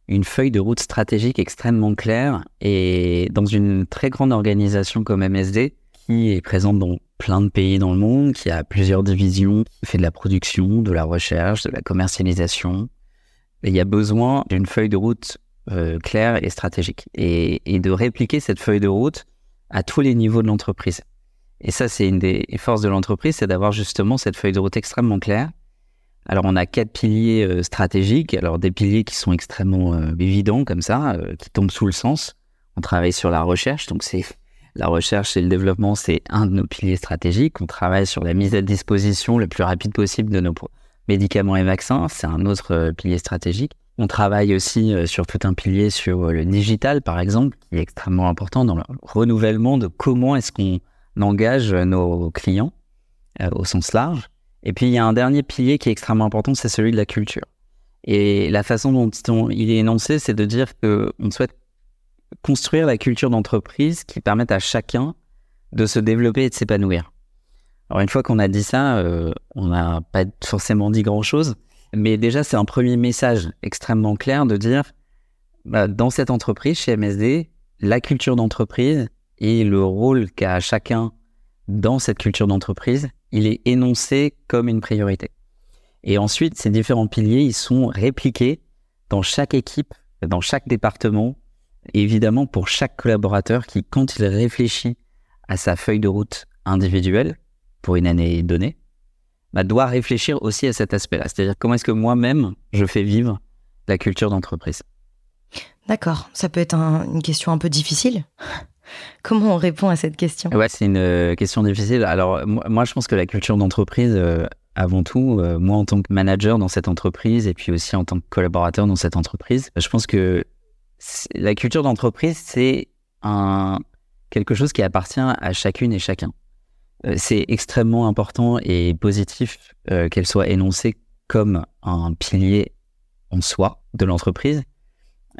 une 0.08 0.24
feuille 0.24 0.52
de 0.52 0.60
route 0.60 0.80
stratégique 0.80 1.40
extrêmement 1.40 1.96
claire 1.96 2.44
et 2.62 3.28
dans 3.32 3.46
une 3.46 3.86
très 3.86 4.10
grande 4.10 4.32
organisation 4.32 5.04
comme 5.04 5.28
MSD, 5.28 5.76
qui 5.92 6.32
est 6.32 6.42
présente 6.42 6.80
dans 6.80 6.98
plein 7.18 7.42
de 7.42 7.50
pays 7.50 7.80
dans 7.80 7.92
le 7.92 8.00
monde, 8.00 8.34
qui 8.34 8.50
a 8.50 8.64
plusieurs 8.64 9.04
divisions, 9.04 9.64
qui 9.64 9.86
fait 9.86 9.98
de 9.98 10.04
la 10.04 10.12
production, 10.12 10.82
de 10.82 10.92
la 10.92 11.04
recherche, 11.04 11.64
de 11.64 11.72
la 11.72 11.82
commercialisation. 11.82 12.88
il 13.64 13.76
y 13.76 13.80
a 13.82 13.86
besoin 13.86 14.46
d'une 14.50 14.66
feuille 14.66 14.90
de 14.90 14.98
route 14.98 15.38
euh, 15.72 16.00
claire 16.00 16.44
et 16.44 16.50
stratégique 16.50 17.06
et, 17.14 17.60
de 17.66 17.92
répliquer 17.92 18.40
cette 18.40 18.60
feuille 18.60 18.80
de 18.80 18.88
route 18.88 19.26
à 19.70 19.84
tous 19.84 20.02
les 20.02 20.16
niveaux 20.16 20.42
de 20.42 20.48
l'entreprise. 20.48 21.02
Et 21.60 21.72
ça, 21.72 21.88
c'est 21.88 22.08
une 22.08 22.20
des 22.20 22.46
forces 22.58 22.82
de 22.82 22.90
l'entreprise, 22.90 23.38
c'est 23.38 23.48
d'avoir 23.48 23.72
justement 23.72 24.18
cette 24.18 24.38
feuille 24.38 24.52
de 24.52 24.60
route 24.60 24.78
extrêmement 24.78 25.20
claire. 25.20 25.50
Alors, 26.30 26.44
on 26.46 26.56
a 26.58 26.66
quatre 26.66 26.92
piliers 26.92 27.46
euh, 27.46 27.64
stratégiques, 27.64 28.34
alors 28.34 28.60
des 28.60 28.70
piliers 28.70 29.06
qui 29.06 29.16
sont 29.16 29.32
extrêmement 29.32 29.94
euh, 29.94 30.12
évidents 30.20 30.66
comme 30.66 30.82
ça, 30.82 31.14
euh, 31.14 31.36
qui 31.38 31.50
tombent 31.50 31.72
sous 31.72 31.86
le 31.86 31.94
sens. 31.94 32.36
On 32.76 32.82
travaille 32.82 33.14
sur 33.14 33.30
la 33.30 33.42
recherche, 33.42 33.88
donc 33.88 34.04
c'est 34.04 34.26
la 34.76 34.88
recherche 34.88 35.38
et 35.38 35.42
le 35.42 35.48
développement, 35.48 35.96
c'est 35.96 36.22
un 36.30 36.46
de 36.46 36.52
nos 36.52 36.68
piliers 36.68 36.98
stratégiques. 36.98 37.62
On 37.62 37.66
travaille 37.66 38.06
sur 38.06 38.24
la 38.24 38.34
mise 38.34 38.56
à 38.56 38.62
disposition 38.62 39.38
le 39.38 39.48
plus 39.48 39.64
rapide 39.64 39.94
possible 39.94 40.32
de 40.32 40.42
nos 40.42 40.54
médicaments 41.08 41.56
et 41.56 41.64
vaccins, 41.64 42.08
c'est 42.10 42.28
un 42.28 42.46
autre 42.46 42.92
pilier 42.96 43.18
stratégique. 43.18 43.74
On 44.00 44.08
travaille 44.08 44.54
aussi 44.54 44.94
euh, 44.94 45.08
sur 45.08 45.26
tout 45.26 45.40
un 45.44 45.54
pilier 45.54 45.90
sur 45.90 46.26
euh, 46.26 46.32
le 46.32 46.46
digital, 46.46 47.02
par 47.02 47.20
exemple, 47.20 47.58
qui 47.58 47.78
est 47.78 47.82
extrêmement 47.82 48.30
important 48.30 48.64
dans 48.64 48.76
le 48.76 48.84
renouvellement 49.02 49.78
de 49.78 49.88
comment 49.88 50.36
est-ce 50.36 50.52
qu'on 50.52 50.80
engage 51.20 51.74
nos 51.74 52.30
clients 52.30 52.72
euh, 53.42 53.50
au 53.54 53.66
sens 53.66 53.94
large. 53.94 54.30
Et 54.62 54.74
puis, 54.74 54.86
il 54.86 54.92
y 54.92 55.00
a 55.00 55.06
un 55.06 55.14
dernier 55.14 55.42
pilier 55.42 55.80
qui 55.80 55.90
est 55.90 55.92
extrêmement 55.92 56.26
important, 56.26 56.54
c'est 56.54 56.70
celui 56.70 56.92
de 56.92 56.98
la 56.98 57.08
culture. 57.08 57.46
Et 58.04 58.50
la 58.52 58.62
façon 58.62 58.92
dont 58.92 59.50
il 59.50 59.72
est 59.72 59.78
énoncé, 59.78 60.20
c'est 60.20 60.34
de 60.34 60.46
dire 60.46 60.80
qu'on 60.80 61.32
souhaite 61.32 61.58
construire 62.42 62.86
la 62.86 62.98
culture 62.98 63.30
d'entreprise 63.30 64.04
qui 64.04 64.22
permette 64.22 64.52
à 64.52 64.60
chacun 64.60 65.16
de 65.72 65.86
se 65.86 66.00
développer 66.00 66.46
et 66.46 66.50
de 66.50 66.54
s'épanouir. 66.54 67.12
Alors 67.90 68.02
une 68.02 68.10
fois 68.10 68.24
qu'on 68.24 68.40
a 68.40 68.48
dit 68.48 68.64
ça, 68.64 69.04
on 69.56 69.68
n'a 69.68 70.02
pas 70.12 70.26
forcément 70.44 70.90
dit 70.92 71.04
grand-chose, 71.04 71.56
mais 71.94 72.18
déjà, 72.18 72.44
c'est 72.44 72.58
un 72.58 72.66
premier 72.66 72.98
message 72.98 73.50
extrêmement 73.64 74.16
clair 74.16 74.46
de 74.46 74.58
dire, 74.58 74.94
bah, 75.66 75.88
dans 75.88 76.10
cette 76.10 76.30
entreprise, 76.30 76.78
chez 76.78 76.96
MSD, 76.96 77.50
la 77.80 78.02
culture 78.02 78.36
d'entreprise 78.36 79.10
et 79.38 79.64
le 79.64 79.84
rôle 79.84 80.32
qu'a 80.32 80.60
chacun 80.60 81.12
dans 81.68 82.00
cette 82.00 82.18
culture 82.18 82.48
d'entreprise, 82.48 83.10
il 83.32 83.48
est 83.48 83.62
énoncé 83.66 84.36
comme 84.48 84.70
une 84.70 84.82
priorité. 84.82 85.32
Et 86.04 86.18
ensuite, 86.18 86.58
ces 86.58 86.70
différents 86.70 87.08
piliers, 87.08 87.42
ils 87.42 87.54
sont 87.54 87.88
répliqués 87.88 88.62
dans 89.10 89.22
chaque 89.22 89.54
équipe, 89.54 89.94
dans 90.26 90.42
chaque 90.42 90.68
département, 90.68 91.38
évidemment 91.94 92.48
pour 92.48 92.68
chaque 92.68 92.96
collaborateur 92.96 93.66
qui, 93.66 93.84
quand 93.84 94.16
il 94.18 94.26
réfléchit 94.26 94.98
à 95.48 95.58
sa 95.58 95.76
feuille 95.76 96.00
de 96.00 96.08
route 96.08 96.46
individuelle 96.66 97.38
pour 97.82 97.96
une 97.96 98.08
année 98.08 98.44
donnée, 98.44 98.78
bah, 99.58 99.64
doit 99.64 99.88
réfléchir 99.88 100.40
aussi 100.44 100.68
à 100.68 100.74
cet 100.74 100.94
aspect-là. 100.94 101.24
C'est-à-dire 101.24 101.56
comment 101.58 101.74
est-ce 101.74 101.84
que 101.84 101.92
moi-même, 101.92 102.54
je 102.74 102.86
fais 102.86 103.02
vivre 103.02 103.40
la 103.88 103.98
culture 103.98 104.30
d'entreprise. 104.30 104.84
D'accord, 105.88 106.30
ça 106.34 106.48
peut 106.48 106.60
être 106.60 106.76
une 106.76 107.24
question 107.24 107.52
un 107.52 107.58
peu 107.58 107.68
difficile. 107.68 108.24
Comment 109.24 109.56
on 109.56 109.58
répond 109.58 109.90
à 109.90 109.96
cette 109.96 110.16
question? 110.16 110.52
Ouais, 110.52 110.70
c'est 110.70 110.86
une 110.86 110.96
euh, 110.98 111.34
question 111.34 111.64
difficile. 111.64 112.04
Alors 112.04 112.46
moi, 112.46 112.86
je 112.86 112.94
pense 112.94 113.08
que 113.08 113.16
la 113.16 113.26
culture 113.26 113.58
d'entreprise, 113.58 114.14
euh, 114.16 114.46
avant 114.76 115.02
tout, 115.02 115.40
euh, 115.40 115.58
moi 115.58 115.78
en 115.78 115.86
tant 115.86 116.04
que 116.04 116.14
manager 116.14 116.60
dans 116.60 116.68
cette 116.68 116.88
entreprise 116.88 117.48
et 117.48 117.56
puis 117.56 117.72
aussi 117.72 117.96
en 117.96 118.06
tant 118.06 118.20
que 118.20 118.26
collaborateur 118.30 118.86
dans 118.86 118.96
cette 118.96 119.18
entreprise, 119.18 119.72
je 119.76 119.90
pense 119.90 120.06
que 120.06 120.44
la 121.34 121.56
culture 121.56 121.82
d'entreprise, 121.82 122.38
c'est 122.38 122.90
un 123.24 123.80
quelque 124.30 124.54
chose 124.54 124.72
qui 124.72 124.84
appartient 124.84 125.20
à 125.20 125.52
chacune 125.52 125.94
et 125.94 126.00
chacun. 126.00 126.32
C'est 127.16 127.46
extrêmement 127.48 128.08
important 128.08 128.58
et 128.62 128.94
positif 129.00 129.76
qu'elle 129.88 130.26
soit 130.26 130.48
énoncée 130.48 130.96
comme 131.28 131.66
un 131.84 132.14
pilier 132.14 132.74
en 133.32 133.42
soi 133.42 133.82
de 133.94 134.06
l'entreprise. 134.06 134.64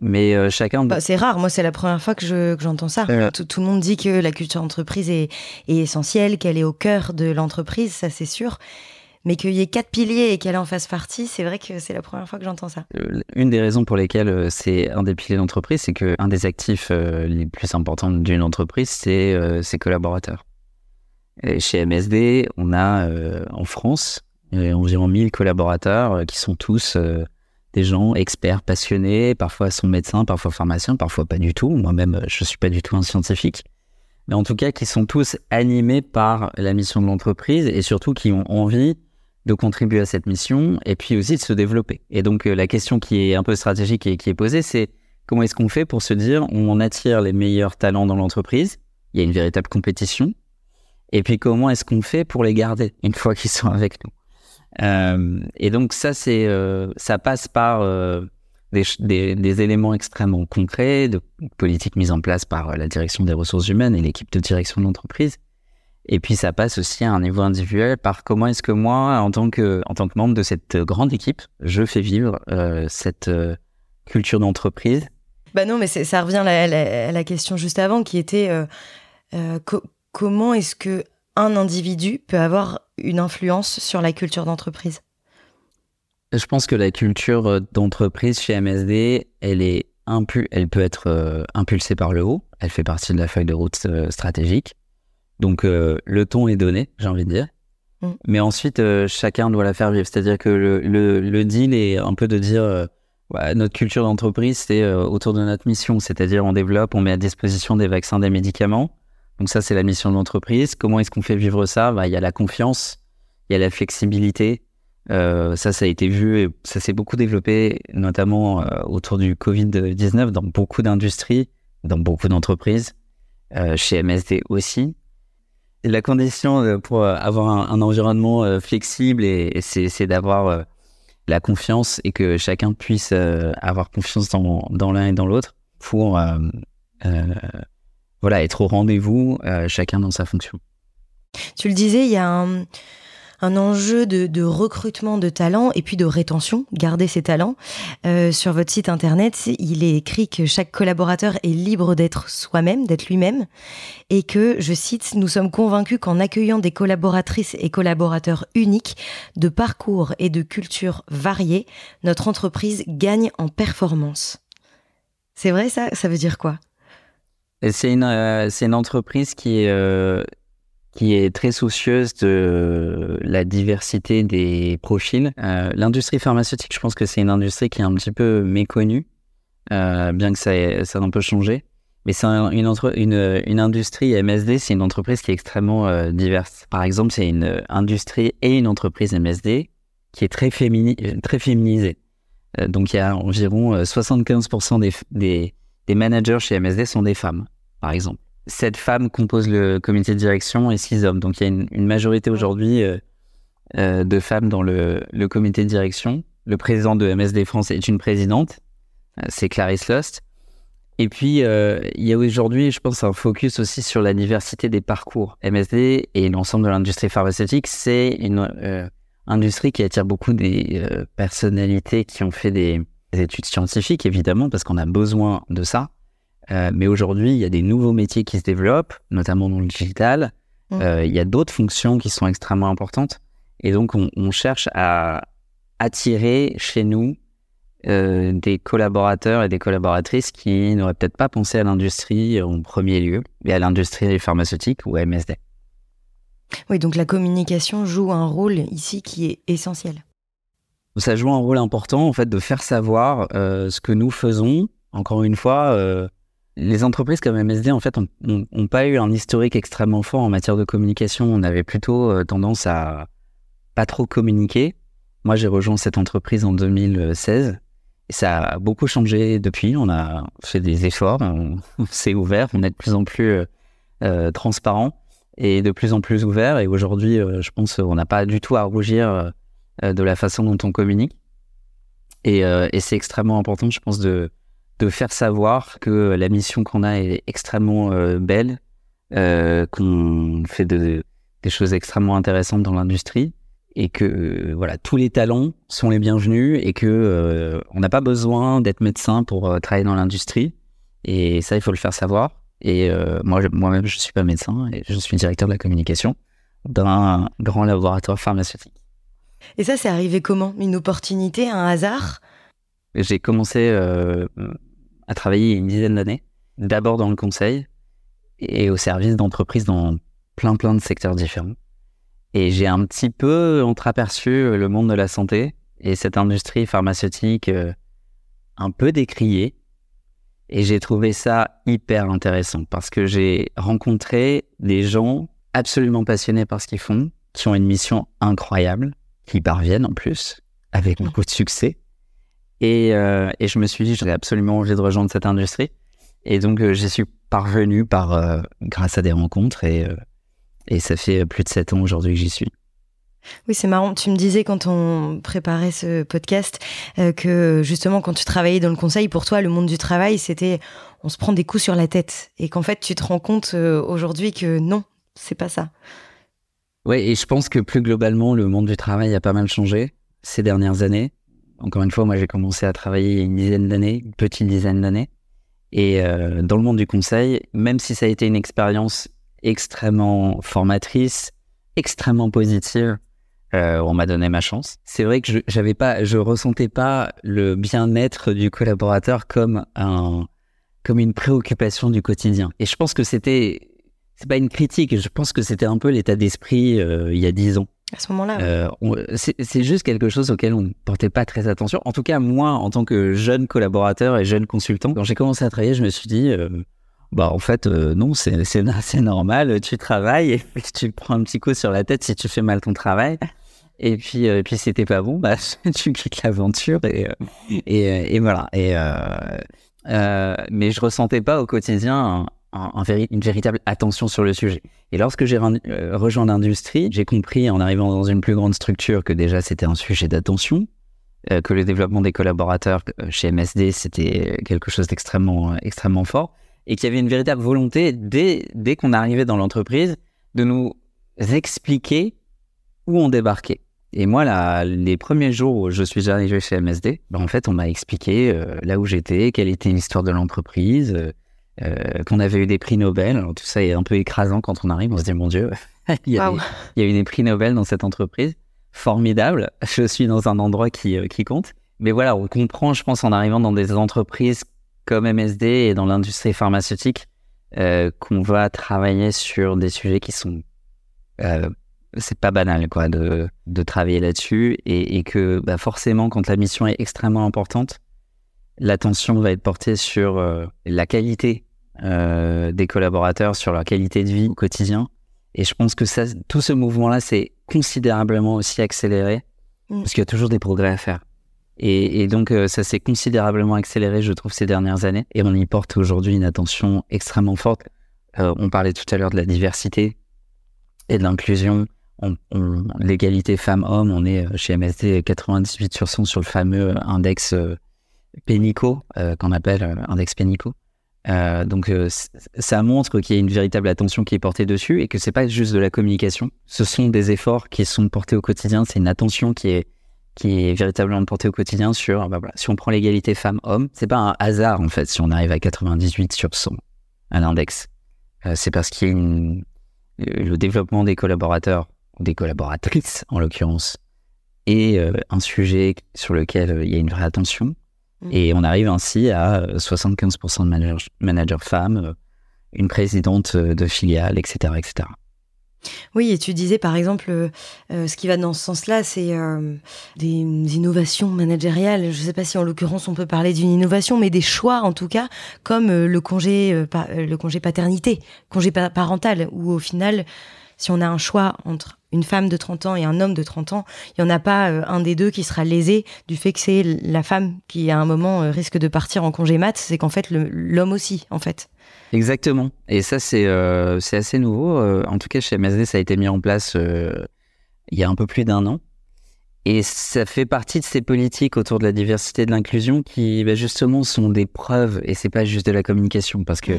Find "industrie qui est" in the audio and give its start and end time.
177.30-177.86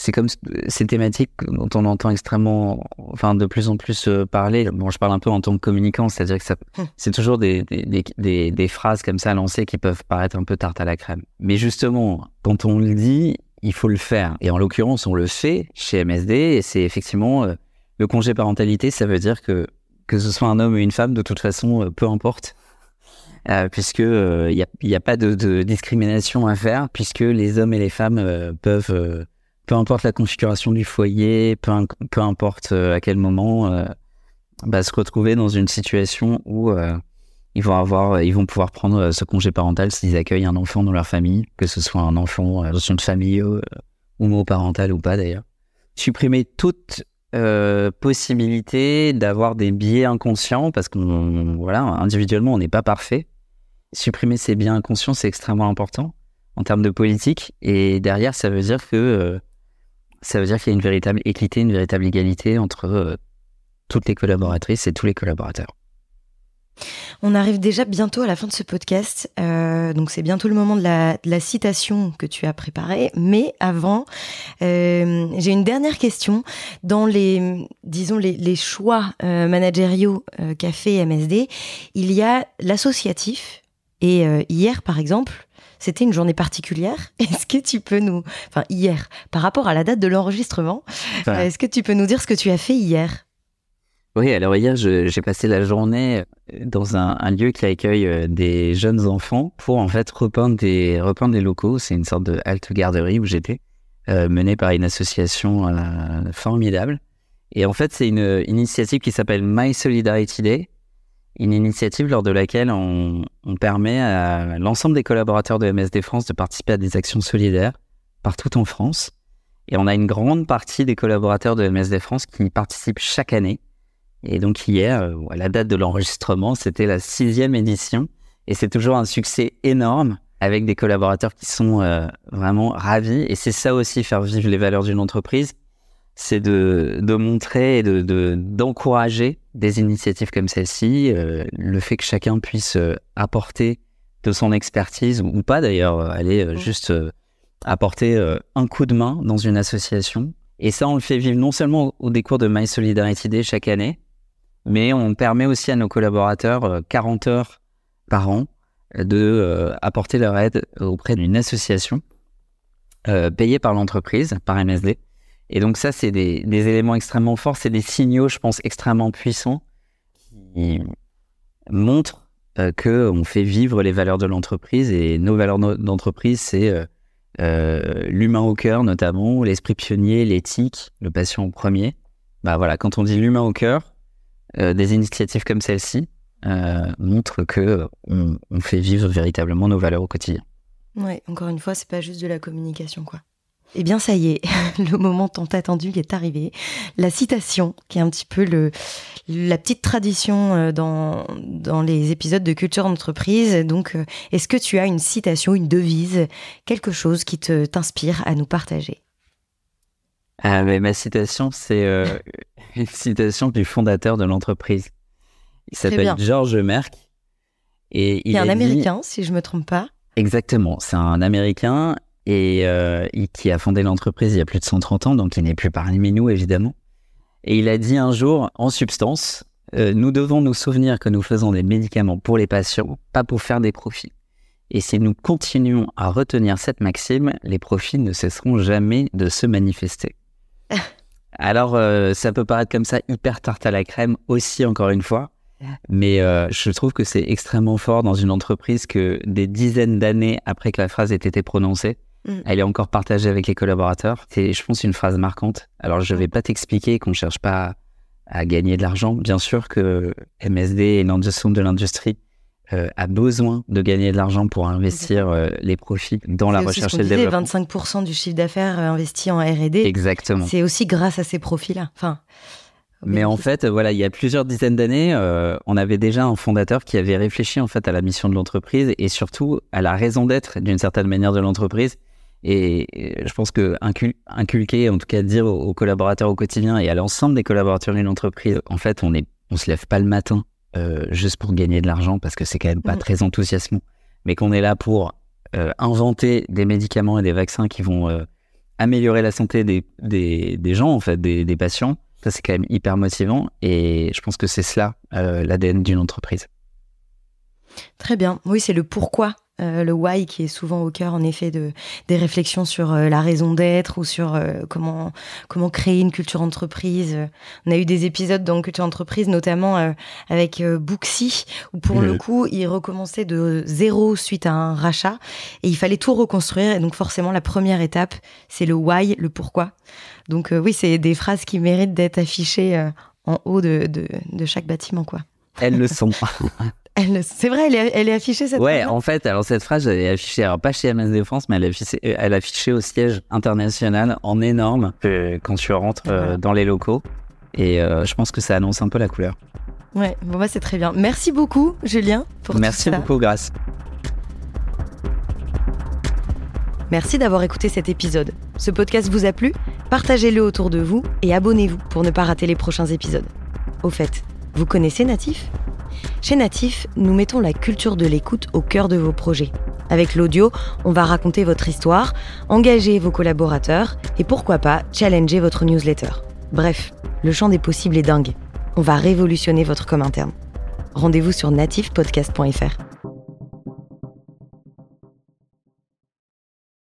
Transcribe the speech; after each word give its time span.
c'est 0.00 0.12
comme 0.12 0.28
ces 0.68 0.86
thématiques 0.86 1.30
dont 1.46 1.68
on 1.74 1.84
entend 1.84 2.08
extrêmement, 2.08 2.82
enfin, 2.96 3.34
de 3.34 3.44
plus 3.44 3.68
en 3.68 3.76
plus 3.76 4.08
parler. 4.30 4.70
Bon, 4.72 4.88
je 4.88 4.96
parle 4.96 5.12
un 5.12 5.18
peu 5.18 5.28
en 5.28 5.42
tant 5.42 5.52
que 5.52 5.58
communicant, 5.58 6.08
c'est-à-dire 6.08 6.38
que 6.38 6.54
hum. 6.78 6.86
c'est 6.96 7.10
toujours 7.10 7.36
des, 7.36 7.64
des, 7.64 8.02
des, 8.16 8.50
des, 8.50 8.68
phrases 8.68 9.02
comme 9.02 9.18
ça 9.18 9.34
lancées 9.34 9.66
qui 9.66 9.76
peuvent 9.76 10.02
paraître 10.08 10.36
un 10.38 10.44
peu 10.44 10.56
tarte 10.56 10.80
à 10.80 10.86
la 10.86 10.96
crème. 10.96 11.22
Mais 11.38 11.58
justement, 11.58 12.28
quand 12.40 12.64
on 12.64 12.78
le 12.78 12.94
dit, 12.94 13.36
il 13.60 13.74
faut 13.74 13.88
le 13.88 13.98
faire. 13.98 14.38
Et 14.40 14.50
en 14.50 14.56
l'occurrence, 14.56 15.06
on 15.06 15.12
le 15.12 15.26
fait 15.26 15.68
chez 15.74 16.02
MSD 16.02 16.34
et 16.34 16.62
c'est 16.62 16.82
effectivement 16.82 17.44
euh, 17.44 17.54
le 17.98 18.06
congé 18.06 18.32
parentalité, 18.32 18.90
ça 18.90 19.04
veut 19.04 19.18
dire 19.18 19.42
que 19.42 19.66
que 20.06 20.18
ce 20.18 20.32
soit 20.32 20.48
un 20.48 20.58
homme 20.58 20.74
ou 20.74 20.78
une 20.78 20.90
femme, 20.90 21.12
de 21.12 21.22
toute 21.22 21.40
façon, 21.40 21.82
euh, 21.82 21.90
peu 21.90 22.08
importe, 22.08 22.56
euh, 23.50 23.68
puisque 23.68 24.00
il 24.00 24.66
n'y 24.82 24.94
a, 24.94 24.96
a, 24.96 25.00
pas 25.00 25.18
de, 25.18 25.62
discrimination 25.62 26.46
à 26.46 26.56
faire, 26.56 26.88
puisque 26.88 27.20
les 27.20 27.58
hommes 27.58 27.74
et 27.74 27.78
les 27.78 27.90
femmes 27.90 28.56
peuvent, 28.60 29.26
peu 29.70 29.76
importe 29.76 30.02
la 30.02 30.12
configuration 30.12 30.72
du 30.72 30.84
foyer, 30.84 31.54
peu, 31.54 31.72
peu 32.10 32.20
importe 32.20 32.72
à 32.72 33.00
quel 33.00 33.16
moment, 33.16 33.86
bah, 34.64 34.82
se 34.82 34.92
retrouver 34.92 35.36
dans 35.36 35.48
une 35.48 35.68
situation 35.68 36.42
où 36.44 36.72
ils 37.54 37.62
vont 37.62 37.76
avoir, 37.76 38.12
euh, 38.12 38.24
ils 38.24 38.34
vont 38.34 38.46
pouvoir 38.46 38.70
prendre 38.70 38.98
euh, 38.98 39.12
ce 39.12 39.24
congé 39.24 39.50
parental 39.50 39.90
s'ils 39.90 40.16
accueillent 40.16 40.44
un 40.44 40.56
enfant 40.56 40.82
dans 40.82 40.92
leur 40.92 41.06
famille, 41.06 41.46
que 41.56 41.66
ce 41.66 41.80
soit 41.80 42.00
un 42.00 42.16
enfant 42.16 42.64
euh, 42.64 42.70
dans 42.70 42.78
une 42.78 43.00
famille 43.00 43.42
homoparentale 44.18 44.92
ou 44.92 44.98
pas 44.98 45.16
d'ailleurs. 45.16 45.44
Supprimer 45.96 46.44
toute 46.44 47.02
possibilité 48.00 49.12
d'avoir 49.12 49.54
des 49.54 49.70
biais 49.70 50.04
inconscients 50.04 50.72
parce 50.72 50.88
qu'on, 50.88 51.54
voilà, 51.56 51.82
individuellement, 51.82 52.54
on 52.54 52.58
n'est 52.58 52.66
pas 52.66 52.82
parfait. 52.82 53.28
Supprimer 53.92 54.36
ces 54.36 54.56
biais 54.56 54.68
inconscients, 54.68 55.14
c'est 55.14 55.28
extrêmement 55.28 55.68
important 55.68 56.14
en 56.56 56.64
termes 56.64 56.82
de 56.82 56.90
politique. 56.90 57.52
Et 57.62 58.00
derrière, 58.00 58.34
ça 58.34 58.50
veut 58.50 58.62
dire 58.62 58.88
que 58.88 59.40
ça 60.22 60.40
veut 60.40 60.46
dire 60.46 60.58
qu'il 60.58 60.72
y 60.72 60.74
a 60.74 60.76
une 60.76 60.82
véritable 60.82 61.20
équité, 61.24 61.60
une 61.60 61.72
véritable 61.72 62.04
égalité 62.04 62.58
entre 62.58 63.18
toutes 63.88 64.08
les 64.08 64.14
collaboratrices 64.14 64.86
et 64.86 64.92
tous 64.92 65.06
les 65.06 65.14
collaborateurs. 65.14 65.76
On 67.22 67.34
arrive 67.34 67.60
déjà 67.60 67.84
bientôt 67.84 68.22
à 68.22 68.26
la 68.26 68.36
fin 68.36 68.46
de 68.46 68.52
ce 68.52 68.62
podcast, 68.62 69.30
euh, 69.38 69.92
donc 69.92 70.10
c'est 70.10 70.22
bientôt 70.22 70.48
le 70.48 70.54
moment 70.54 70.76
de 70.76 70.82
la, 70.82 71.40
citation 71.40 72.12
que 72.18 72.26
tu 72.26 72.46
as 72.46 72.54
préparée. 72.54 73.10
Mais 73.14 73.54
avant, 73.60 74.06
euh, 74.62 75.26
j'ai 75.38 75.50
une 75.50 75.64
dernière 75.64 75.98
question. 75.98 76.44
Dans 76.82 77.06
les, 77.06 77.68
disons 77.84 78.16
les, 78.16 78.56
choix 78.56 79.12
euh, 79.22 79.48
managériaux 79.48 80.24
fait 80.72 81.04
MSD, 81.04 81.48
il 81.94 82.12
y 82.12 82.22
a 82.22 82.46
l'associatif. 82.60 83.62
Et 84.02 84.24
hier, 84.48 84.80
par 84.80 84.98
exemple, 84.98 85.46
c'était 85.80 86.04
une 86.04 86.12
journée 86.12 86.34
particulière. 86.34 86.98
Est-ce 87.18 87.46
que 87.46 87.58
tu 87.58 87.80
peux 87.80 87.98
nous, 87.98 88.22
enfin 88.48 88.64
hier, 88.68 89.08
par 89.32 89.42
rapport 89.42 89.66
à 89.66 89.74
la 89.74 89.82
date 89.82 89.98
de 89.98 90.06
l'enregistrement, 90.06 90.84
est-ce 91.26 91.58
que 91.58 91.66
tu 91.66 91.82
peux 91.82 91.94
nous 91.94 92.06
dire 92.06 92.20
ce 92.20 92.26
que 92.26 92.34
tu 92.34 92.50
as 92.50 92.58
fait 92.58 92.74
hier? 92.74 93.26
Oui, 94.16 94.32
alors 94.32 94.56
hier, 94.56 94.74
j'ai 94.74 95.22
passé 95.22 95.46
la 95.46 95.62
journée 95.62 96.24
euh, 96.52 96.64
dans 96.64 96.96
un, 96.96 97.30
lieu 97.30 97.52
qui 97.52 97.64
accueille 97.64 98.06
euh, 98.06 98.26
des 98.26 98.74
jeunes 98.74 99.06
enfants 99.06 99.54
pour 99.56 99.78
en 99.78 99.86
fait 99.86 100.10
repeindre 100.10 100.56
des, 100.56 101.00
repeindre 101.00 101.32
des 101.32 101.40
locaux. 101.40 101.78
C'est 101.78 101.94
une 101.94 102.04
sorte 102.04 102.24
de 102.24 102.40
halte 102.44 102.72
garderie 102.72 103.20
où 103.20 103.24
j'étais, 103.24 103.60
euh, 104.08 104.28
menée 104.28 104.56
par 104.56 104.70
une 104.70 104.82
association 104.82 105.72
formidable. 106.32 107.00
Et 107.52 107.66
en 107.66 107.72
fait, 107.72 107.92
c'est 107.92 108.08
une, 108.08 108.42
initiative 108.48 108.98
qui 108.98 109.12
s'appelle 109.12 109.42
My 109.44 109.72
Solidarity 109.72 110.42
Day, 110.42 110.68
une 111.40 111.54
initiative 111.54 112.06
lors 112.06 112.22
de 112.22 112.30
laquelle 112.30 112.70
on, 112.70 113.24
permet 113.60 113.98
à 113.98 114.58
l'ensemble 114.58 114.94
des 114.94 115.02
collaborateurs 115.02 115.58
de 115.58 115.70
MSD 115.72 116.02
France 116.02 116.26
de 116.26 116.34
participer 116.34 116.74
à 116.74 116.76
des 116.76 116.96
actions 116.96 117.20
solidaires 117.20 117.72
partout 118.22 118.56
en 118.58 118.66
France. 118.66 119.10
Et 119.68 119.76
on 119.78 119.86
a 119.86 119.94
une 119.94 120.06
grande 120.06 120.46
partie 120.46 120.84
des 120.84 120.94
collaborateurs 120.94 121.56
de 121.56 121.66
MSD 121.66 121.98
France 121.98 122.26
qui 122.26 122.44
y 122.44 122.50
participent 122.50 122.98
chaque 122.98 123.32
année. 123.32 123.60
Et 124.22 124.38
donc 124.38 124.68
hier, 124.68 125.02
euh, 125.02 125.14
à 125.30 125.36
la 125.36 125.48
date 125.48 125.68
de 125.68 125.76
l'enregistrement, 125.76 126.54
c'était 126.54 126.86
la 126.86 126.98
sixième 126.98 127.54
édition. 127.54 128.08
Et 128.46 128.54
c'est 128.54 128.68
toujours 128.68 128.96
un 128.96 129.06
succès 129.06 129.54
énorme 129.62 130.18
avec 130.40 130.66
des 130.66 130.74
collaborateurs 130.74 131.34
qui 131.34 131.46
sont 131.46 131.80
euh, 131.80 132.06
vraiment 132.30 132.70
ravis. 132.70 133.24
Et 133.28 133.34
c'est 133.34 133.52
ça 133.52 133.74
aussi, 133.74 134.04
faire 134.04 134.20
vivre 134.20 134.48
les 134.48 134.58
valeurs 134.58 134.82
d'une 134.82 135.00
entreprise. 135.00 135.54
C'est 136.22 136.40
de, 136.40 136.98
de, 137.00 137.14
montrer 137.14 137.78
et 137.78 137.82
d'encourager 137.82 138.04
de, 138.04 138.34
d'encourager 138.36 139.38
des 139.54 139.80
initiatives 139.80 140.30
comme 140.30 140.48
celle-ci. 140.48 141.12
Euh, 141.12 141.44
le 141.52 141.80
fait 141.80 141.96
que 141.96 142.04
chacun 142.04 142.38
puisse 142.38 142.76
apporter 143.16 143.80
de 144.22 144.32
son 144.32 144.52
expertise, 144.52 145.22
ou 145.22 145.42
pas 145.42 145.60
d'ailleurs, 145.60 146.00
aller 146.00 146.56
juste 146.56 146.92
apporter 147.64 148.18
un 148.54 148.66
coup 148.66 148.84
de 148.84 148.94
main 148.94 149.18
dans 149.24 149.38
une 149.38 149.56
association. 149.56 150.34
Et 150.58 150.70
ça, 150.70 150.86
on 150.86 150.94
le 150.94 151.00
fait 151.00 151.16
vivre 151.16 151.38
non 151.38 151.52
seulement 151.52 151.94
au 151.98 152.10
décours 152.10 152.36
de 152.36 152.46
My 152.46 152.66
Solidarity 152.66 153.30
Day 153.30 153.42
chaque 153.42 153.66
année, 153.66 153.98
mais 154.66 154.92
on 154.92 155.14
permet 155.14 155.46
aussi 155.46 155.70
à 155.70 155.76
nos 155.76 155.88
collaborateurs 155.88 156.82
40 156.88 157.26
euh, 157.26 157.30
heures 157.30 157.60
par 158.10 158.28
an 158.28 158.46
euh, 158.96 159.04
de 159.04 159.16
euh, 159.16 159.74
apporter 159.80 160.18
leur 160.18 160.36
aide 160.36 160.66
auprès 160.80 161.16
d'une 161.16 161.36
association 161.36 162.02
payée 163.38 163.58
par 163.58 163.72
l'entreprise, 163.72 164.36
par 164.44 164.62
MSD. 164.62 164.98
Et 165.50 165.60
donc 165.60 165.76
ça, 165.76 165.92
c'est 165.92 166.10
des, 166.10 166.42
éléments 166.46 166.94
extrêmement 166.94 167.36
forts, 167.36 167.56
c'est 167.56 167.70
des 167.70 167.82
signaux, 167.82 168.28
je 168.28 168.38
pense, 168.38 168.60
extrêmement 168.64 169.10
puissants 169.10 169.62
qui 170.54 170.80
montrent 171.68 172.28
qu'on 172.76 173.24
fait 173.24 173.42
vivre 173.42 173.82
les 173.82 173.92
valeurs 173.92 174.18
de 174.18 174.26
l'entreprise 174.26 174.92
et 174.92 175.18
nos 175.18 175.36
valeurs 175.36 175.58
d'entreprise, 175.58 176.40
c'est 176.40 176.86
l'humain 177.38 178.40
au 178.40 178.54
cœur 178.54 178.84
notamment, 178.84 179.42
l'esprit 179.42 179.74
pionnier, 179.74 180.24
l'éthique, 180.24 180.90
le 181.00 181.10
patient 181.10 181.44
au 181.44 181.50
premier. 181.50 181.96
Bah 182.44 182.56
voilà, 182.56 182.76
quand 182.76 182.98
on 182.98 183.02
dit 183.02 183.18
l'humain 183.18 183.42
au 183.42 183.52
cœur, 183.52 183.94
euh, 184.58 184.72
des 184.72 184.94
initiatives 184.94 185.44
comme 185.44 185.60
celle-ci 185.60 186.08
euh, 186.46 186.90
montrent 186.98 187.44
que 187.44 187.88
on, 188.08 188.38
fait 188.60 188.80
vivre 188.80 189.08
véritablement 189.08 189.68
nos 189.68 189.78
valeurs 189.78 190.02
au 190.02 190.08
quotidien. 190.08 190.42
Ouais, 190.96 191.22
encore 191.28 191.48
une 191.48 191.58
fois, 191.58 191.74
c'est 191.74 191.88
pas 191.88 192.00
juste 192.00 192.20
de 192.20 192.26
la 192.26 192.38
communication, 192.38 193.04
quoi. 193.04 193.20
Eh 193.74 193.84
bien, 193.84 193.98
ça 193.98 194.14
y 194.14 194.32
est, 194.32 194.40
le 194.78 194.98
moment 194.98 195.28
tant 195.28 195.44
attendu 195.44 195.92
est 195.94 196.12
arrivé. 196.12 196.52
La 196.96 197.10
citation, 197.10 197.74
qui 197.88 197.98
est 197.98 198.00
un 198.00 198.10
petit 198.10 198.26
peu 198.26 198.44
le, 198.44 198.70
la 199.28 199.58
petite 199.58 199.82
tradition 199.82 200.54
euh, 200.54 200.72
dans, 200.72 201.26
dans 201.38 201.82
les 201.82 202.10
épisodes 202.10 202.42
de 202.42 202.52
Culture 202.52 202.84
d'entreprise. 202.84 203.64
Donc, 203.64 203.96
est-ce 204.32 204.48
que 204.48 204.56
tu 204.56 204.78
as 204.78 204.86
une 204.86 204.98
citation, 204.98 205.54
une 205.54 205.68
devise, 205.68 206.26
quelque 206.64 206.90
chose 206.90 207.24
qui 207.24 207.38
te 207.38 207.64
t'inspire 207.64 208.22
à 208.26 208.34
nous 208.34 208.46
partager? 208.46 209.02
Ah, 210.42 210.62
mais 210.62 210.80
Ma 210.80 210.94
citation, 210.94 211.50
c'est 211.52 211.86
une 212.76 212.86
citation 212.86 213.50
du 213.50 213.64
fondateur 213.64 214.16
de 214.16 214.24
l'entreprise. 214.24 214.88
Il 215.70 215.78
s'appelle 215.78 216.14
George 216.18 216.56
Merck. 216.56 216.94
Et 217.92 218.28
il, 218.28 218.36
est 218.36 218.38
un 218.38 218.48
Américain, 218.48 219.00
si 219.02 219.24
je 219.24 219.32
me 219.32 219.42
trompe 219.42 219.66
pas. 219.66 219.88
Exactement, 220.16 220.78
c'est 220.80 220.96
un 220.96 221.22
Américain 221.22 221.96
et 222.26 222.66
euh, 222.66 223.06
qui 223.32 223.50
a 223.50 223.58
fondé 223.58 223.82
l'entreprise 223.82 224.34
il 224.34 224.38
y 224.38 224.42
a 224.42 224.44
plus 224.44 224.60
de 224.60 224.64
130 224.64 225.06
ans, 225.06 225.14
donc 225.14 225.36
il 225.36 225.44
n'est 225.44 225.54
plus 225.54 225.70
parmi 225.70 226.12
nous 226.12 226.28
évidemment. 226.28 226.74
Et 227.44 227.58
il 227.58 227.68
a 227.68 227.78
dit 227.78 227.96
un 227.96 228.12
jour, 228.12 228.50
en 228.54 228.70
substance, 228.70 229.44
euh, 229.74 229.94
nous 229.94 230.10
devons 230.10 230.40
nous 230.40 230.54
souvenir 230.54 230.98
que 230.98 231.08
nous 231.08 231.22
faisons 231.22 231.52
des 231.52 231.62
médicaments 231.62 232.18
pour 232.18 232.36
les 232.36 232.46
patients, 232.46 232.98
pas 233.12 233.24
pour 233.24 233.40
faire 233.40 233.60
des 233.60 233.72
profits. 233.72 234.12
Et 234.70 234.80
si 234.80 234.98
nous 234.98 235.14
continuons 235.14 235.86
à 235.96 236.10
retenir 236.10 236.58
cette 236.58 236.80
maxime, 236.80 237.32
les 237.42 237.58
profits 237.58 237.98
ne 237.98 238.12
cesseront 238.12 238.58
jamais 238.58 239.08
de 239.14 239.28
se 239.28 239.46
manifester. 239.46 240.14
Alors, 241.32 241.74
euh, 241.74 242.12
ça 242.14 242.32
peut 242.32 242.44
paraître 242.44 242.70
comme 242.70 242.84
ça 242.84 243.00
hyper 243.08 243.40
tarte 243.40 243.64
à 243.64 243.70
la 243.70 243.84
crème 243.84 244.16
aussi, 244.28 244.64
encore 244.64 244.90
une 244.90 245.02
fois. 245.02 245.30
Mais 245.88 246.20
euh, 246.20 246.48
je 246.50 246.70
trouve 246.70 246.92
que 246.92 247.04
c'est 247.04 247.24
extrêmement 247.28 247.76
fort 247.76 248.02
dans 248.02 248.14
une 248.14 248.30
entreprise 248.30 248.86
que 248.86 249.20
des 249.26 249.46
dizaines 249.46 249.98
d'années 249.98 250.38
après 250.46 250.72
que 250.72 250.80
la 250.80 250.88
phrase 250.88 251.12
ait 251.12 251.16
été 251.16 251.42
prononcée, 251.42 251.98
mm. 252.26 252.40
elle 252.44 252.58
est 252.58 252.64
encore 252.64 252.88
partagée 252.88 253.28
avec 253.28 253.46
les 253.46 253.54
collaborateurs. 253.54 254.26
C'est, 254.30 254.52
je 254.52 254.64
pense, 254.64 254.84
une 254.84 254.92
phrase 254.92 255.18
marquante. 255.18 255.68
Alors, 255.78 256.00
je 256.00 256.14
ne 256.14 256.18
vais 256.18 256.28
pas 256.28 256.42
t'expliquer 256.42 256.98
qu'on 256.98 257.10
ne 257.10 257.14
cherche 257.14 257.38
pas 257.38 257.74
à, 258.26 258.44
gagner 258.46 258.76
de 258.76 258.82
l'argent. 258.82 259.14
Bien 259.14 259.38
sûr 259.38 259.68
que 259.68 260.14
MSD 260.46 260.82
et 260.82 261.04
l'ensemble 261.04 261.56
de 261.56 261.60
l'industrie 261.60 262.18
euh, 262.72 262.88
a 262.96 263.08
besoin 263.08 263.64
de 263.68 263.82
gagner 263.82 264.12
de 264.12 264.16
l'argent 264.16 264.46
pour 264.46 264.68
investir 264.68 265.28
euh, 265.28 265.48
les 265.60 265.76
profits 265.76 266.20
dans 266.28 266.52
la 266.52 266.60
recherche 266.60 266.94
et 266.94 266.98
le 266.98 267.08
développement. 267.08 267.42
25% 267.42 268.04
du 268.04 268.14
chiffre 268.14 268.36
d'affaires 268.36 268.78
investi 268.78 269.30
en 269.32 269.38
R&D. 269.38 269.82
Exactement. 269.84 270.46
C'est 270.46 270.62
aussi 270.62 270.86
grâce 270.86 271.18
à 271.18 271.24
ces 271.24 271.40
profits-là. 271.40 271.90
Enfin, 271.96 272.20
mais 273.04 273.24
en 273.24 273.36
fait, 273.36 273.64
voilà, 273.64 273.92
il 273.92 273.98
y 273.98 274.04
a 274.04 274.10
plusieurs 274.10 274.44
dizaines 274.44 274.76
d'années, 274.76 275.14
euh, 275.14 275.56
on 275.66 275.76
avait 275.76 275.96
déjà 275.96 276.24
un 276.26 276.36
fondateur 276.36 276.84
qui 276.84 276.98
avait 276.98 277.16
réfléchi 277.16 277.60
en 277.60 277.66
fait 277.66 277.88
à 277.88 277.92
la 277.92 278.02
mission 278.02 278.28
de 278.28 278.34
l'entreprise 278.34 278.92
et 278.98 279.08
surtout 279.08 279.60
à 279.72 279.80
la 279.80 279.96
raison 279.96 280.26
d'être 280.26 280.60
d'une 280.60 280.78
certaine 280.78 281.06
manière 281.06 281.32
de 281.32 281.40
l'entreprise. 281.40 281.96
Et, 282.42 282.86
je 283.26 283.32
pense 283.32 283.50
que 283.50 283.76
inculquer, 283.80 284.88
en 284.88 284.98
tout 284.98 285.06
cas 285.06 285.22
dire 285.22 285.46
aux, 285.46 285.74
collaborateurs 285.74 286.30
au 286.30 286.34
quotidien 286.34 286.78
et 286.78 286.88
à 286.88 286.94
l'ensemble 286.94 287.34
des 287.34 287.42
collaborateurs 287.42 287.94
d'une 287.94 288.08
entreprise, 288.08 288.60
en 288.66 288.78
fait, 288.78 289.02
on 289.02 289.12
on 289.52 289.56
se 289.56 289.68
lève 289.68 289.86
pas 289.86 289.98
le 289.98 290.04
matin 290.04 290.44
euh, 290.76 291.06
juste 291.10 291.36
pour 291.36 291.52
gagner 291.54 291.80
de 291.80 291.86
l'argent 291.86 292.18
parce 292.18 292.36
que 292.36 292.44
c'est 292.44 292.58
quand 292.58 292.68
même 292.68 292.82
pas 292.82 292.94
mmh. 292.94 293.00
très 293.00 293.22
enthousiasmant, 293.22 293.80
mais 294.24 294.36
qu'on 294.36 294.52
est 294.52 294.60
là 294.60 294.76
pour 294.76 295.12
euh, 295.56 295.72
inventer 295.78 296.44
des 296.48 296.64
médicaments 296.64 297.18
et 297.18 297.22
des 297.22 297.32
vaccins 297.32 297.66
qui 297.68 297.82
vont 297.82 298.26
améliorer 298.78 299.22
la 299.22 299.32
santé 299.32 299.64
des, 299.64 299.84
des, 300.00 300.56
des 300.56 300.74
gens, 300.74 300.90
en 300.90 301.00
fait, 301.00 301.20
des, 301.20 301.44
des 301.44 301.56
patients 301.56 301.96
ça, 302.22 302.30
c'est 302.30 302.42
quand 302.42 302.52
même 302.52 302.66
hyper 302.68 302.96
motivant 302.96 303.48
et 303.62 304.10
je 304.14 304.20
pense 304.20 304.36
que 304.36 304.46
c'est 304.46 304.62
cela 304.62 304.94
euh, 305.14 305.42
l'ADN 305.42 305.82
d'une 305.82 305.98
entreprise. 305.98 306.48
Très 307.98 308.16
bien. 308.16 308.40
Oui, 308.44 308.60
c'est 308.60 308.72
le 308.72 308.84
pourquoi 308.84 309.36
euh, 309.60 309.84
le 309.84 309.92
why 309.92 310.26
qui 310.26 310.44
est 310.44 310.48
souvent 310.48 310.82
au 310.82 310.90
cœur 310.90 311.14
en 311.14 311.22
effet 311.22 311.50
de 311.50 311.72
des 312.08 312.16
réflexions 312.16 312.64
sur 312.64 312.92
euh, 312.92 313.08
la 313.08 313.20
raison 313.20 313.54
d'être 313.54 313.98
ou 313.98 314.04
sur 314.04 314.40
comment 314.68 315.12
comment 315.48 315.70
créer 315.70 316.00
une 316.00 316.10
culture 316.10 316.42
entreprise. 316.42 317.16
On 317.66 317.70
a 317.70 317.76
eu 317.76 317.84
des 317.84 318.04
épisodes 318.04 318.44
dans 318.44 318.62
culture 318.62 318.84
entreprise 318.84 319.28
notamment 319.28 319.94
avec 320.28 320.62
Booksy 320.62 321.44
où 321.72 321.78
pour 321.78 322.00
le 322.00 322.16
coup, 322.16 322.46
il 322.46 322.66
recommençait 322.66 323.24
de 323.24 323.62
zéro 323.66 324.16
suite 324.16 324.46
à 324.46 324.52
un 324.52 324.74
rachat 324.74 325.18
et 325.62 325.68
il 325.68 325.76
fallait 325.76 325.96
tout 325.96 326.14
reconstruire 326.14 326.76
et 326.76 326.80
donc 326.80 326.94
forcément 326.94 327.32
la 327.32 327.40
première 327.40 327.80
étape, 327.80 328.14
c'est 328.48 328.66
le 328.66 328.74
why, 328.74 329.14
le 329.18 329.28
pourquoi. 329.28 329.72
Donc 330.28 330.52
oui, 330.52 330.72
c'est 330.72 330.98
des 330.98 331.14
phrases 331.14 331.44
qui 331.44 331.58
méritent 331.58 331.94
d'être 331.94 332.18
affichées 332.18 332.90
en 333.26 333.38
haut 333.44 333.60
de, 333.60 333.86
de, 333.86 334.46
chaque 334.46 334.66
bâtiment 334.66 335.04
quoi. 335.04 335.20
Elles 335.60 335.78
le 335.78 335.88
sont. 335.88 336.10
C'est 337.22 337.48
vrai, 337.48 337.68
elle 337.72 338.08
est, 338.08 338.12
affichée 338.12 338.48
cette 338.48 338.60
ouais, 338.60 338.84
en 338.84 339.00
fait, 339.00 339.26
alors 339.26 339.44
cette 339.44 339.62
phrase, 339.62 339.86
elle 339.86 339.98
est 339.98 340.10
affichée, 340.10 340.44
alors 340.44 340.60
pas 340.60 340.72
chez 340.72 340.92
MSD 340.92 341.24
France, 341.24 341.48
mais 341.48 341.56
elle 341.56 341.64
est 341.64 341.68
affichée, 341.68 341.98
elle 342.02 342.32
est 342.32 342.36
affichée 342.36 342.72
au 342.72 342.80
siège 342.80 343.22
international 343.30 344.18
en 344.22 344.40
énorme 344.40 344.92
quand 345.42 345.54
tu 345.54 345.72
rentres 345.72 346.02
euh, 346.08 346.36
dans 346.36 346.52
les 346.52 346.64
locaux. 346.64 347.02
Et 347.54 347.82
euh, 347.82 348.04
je 348.04 348.14
pense 348.14 348.30
que 348.30 348.40
ça 348.40 348.56
annonce 348.56 348.82
un 348.82 348.88
peu 348.88 348.98
la 348.98 349.08
couleur. 349.08 349.36
Ouais, 349.94 350.16
bon 350.22 350.38
bah 350.38 350.46
c'est 350.46 350.60
très 350.60 350.78
bien. 350.78 350.92
Merci 350.94 351.32
beaucoup, 351.32 351.74
Julien, 351.82 352.24
pour 352.44 352.54
Merci 352.56 352.90
beaucoup, 352.90 353.18
grâce. 353.18 353.50
Merci 356.90 357.18
d'avoir 357.18 357.42
écouté 357.42 357.68
cet 357.68 357.88
épisode. 357.88 358.32
Ce 358.56 358.70
podcast 358.70 359.08
vous 359.10 359.24
a 359.24 359.32
plu? 359.32 359.52
Partagez-le 359.90 360.42
autour 360.42 360.70
de 360.70 360.80
vous 360.80 361.02
et 361.22 361.34
abonnez-vous 361.34 361.78
pour 361.88 362.02
ne 362.02 362.10
pas 362.10 362.24
rater 362.24 362.46
les 362.46 362.56
prochains 362.56 362.86
épisodes. 362.86 363.26
Au 363.82 363.90
fait, 363.90 364.24
vous 364.54 364.66
connaissez 364.66 365.04
Natif? 365.04 365.50
Chez 366.22 366.36
Natif, 366.36 366.86
nous 366.96 367.14
mettons 367.14 367.40
la 367.40 367.52
culture 367.52 367.96
de 367.96 368.06
l'écoute 368.06 368.46
au 368.52 368.60
cœur 368.60 368.88
de 368.88 368.96
vos 368.96 369.12
projets. 369.12 369.50
Avec 369.88 370.14
l'audio, 370.14 370.52
on 370.84 370.92
va 370.92 371.04
raconter 371.04 371.44
votre 371.44 371.68
histoire, 371.68 372.12
engager 372.48 372.98
vos 372.98 373.10
collaborateurs 373.10 373.96
et 374.18 374.24
pourquoi 374.24 374.58
pas 374.58 374.82
challenger 374.92 375.40
votre 375.40 375.64
newsletter. 375.64 376.10
Bref, 376.52 376.92
le 377.24 377.32
champ 377.32 377.48
des 377.48 377.58
possibles 377.58 377.96
est 377.96 378.02
dingue. 378.02 378.32
On 378.76 378.82
va 378.82 378.96
révolutionner 378.96 379.64
votre 379.64 379.86
com 379.86 380.02
interne. 380.02 380.32
Rendez-vous 380.94 381.32
sur 381.32 381.50
natifpodcast.fr. 381.50 382.89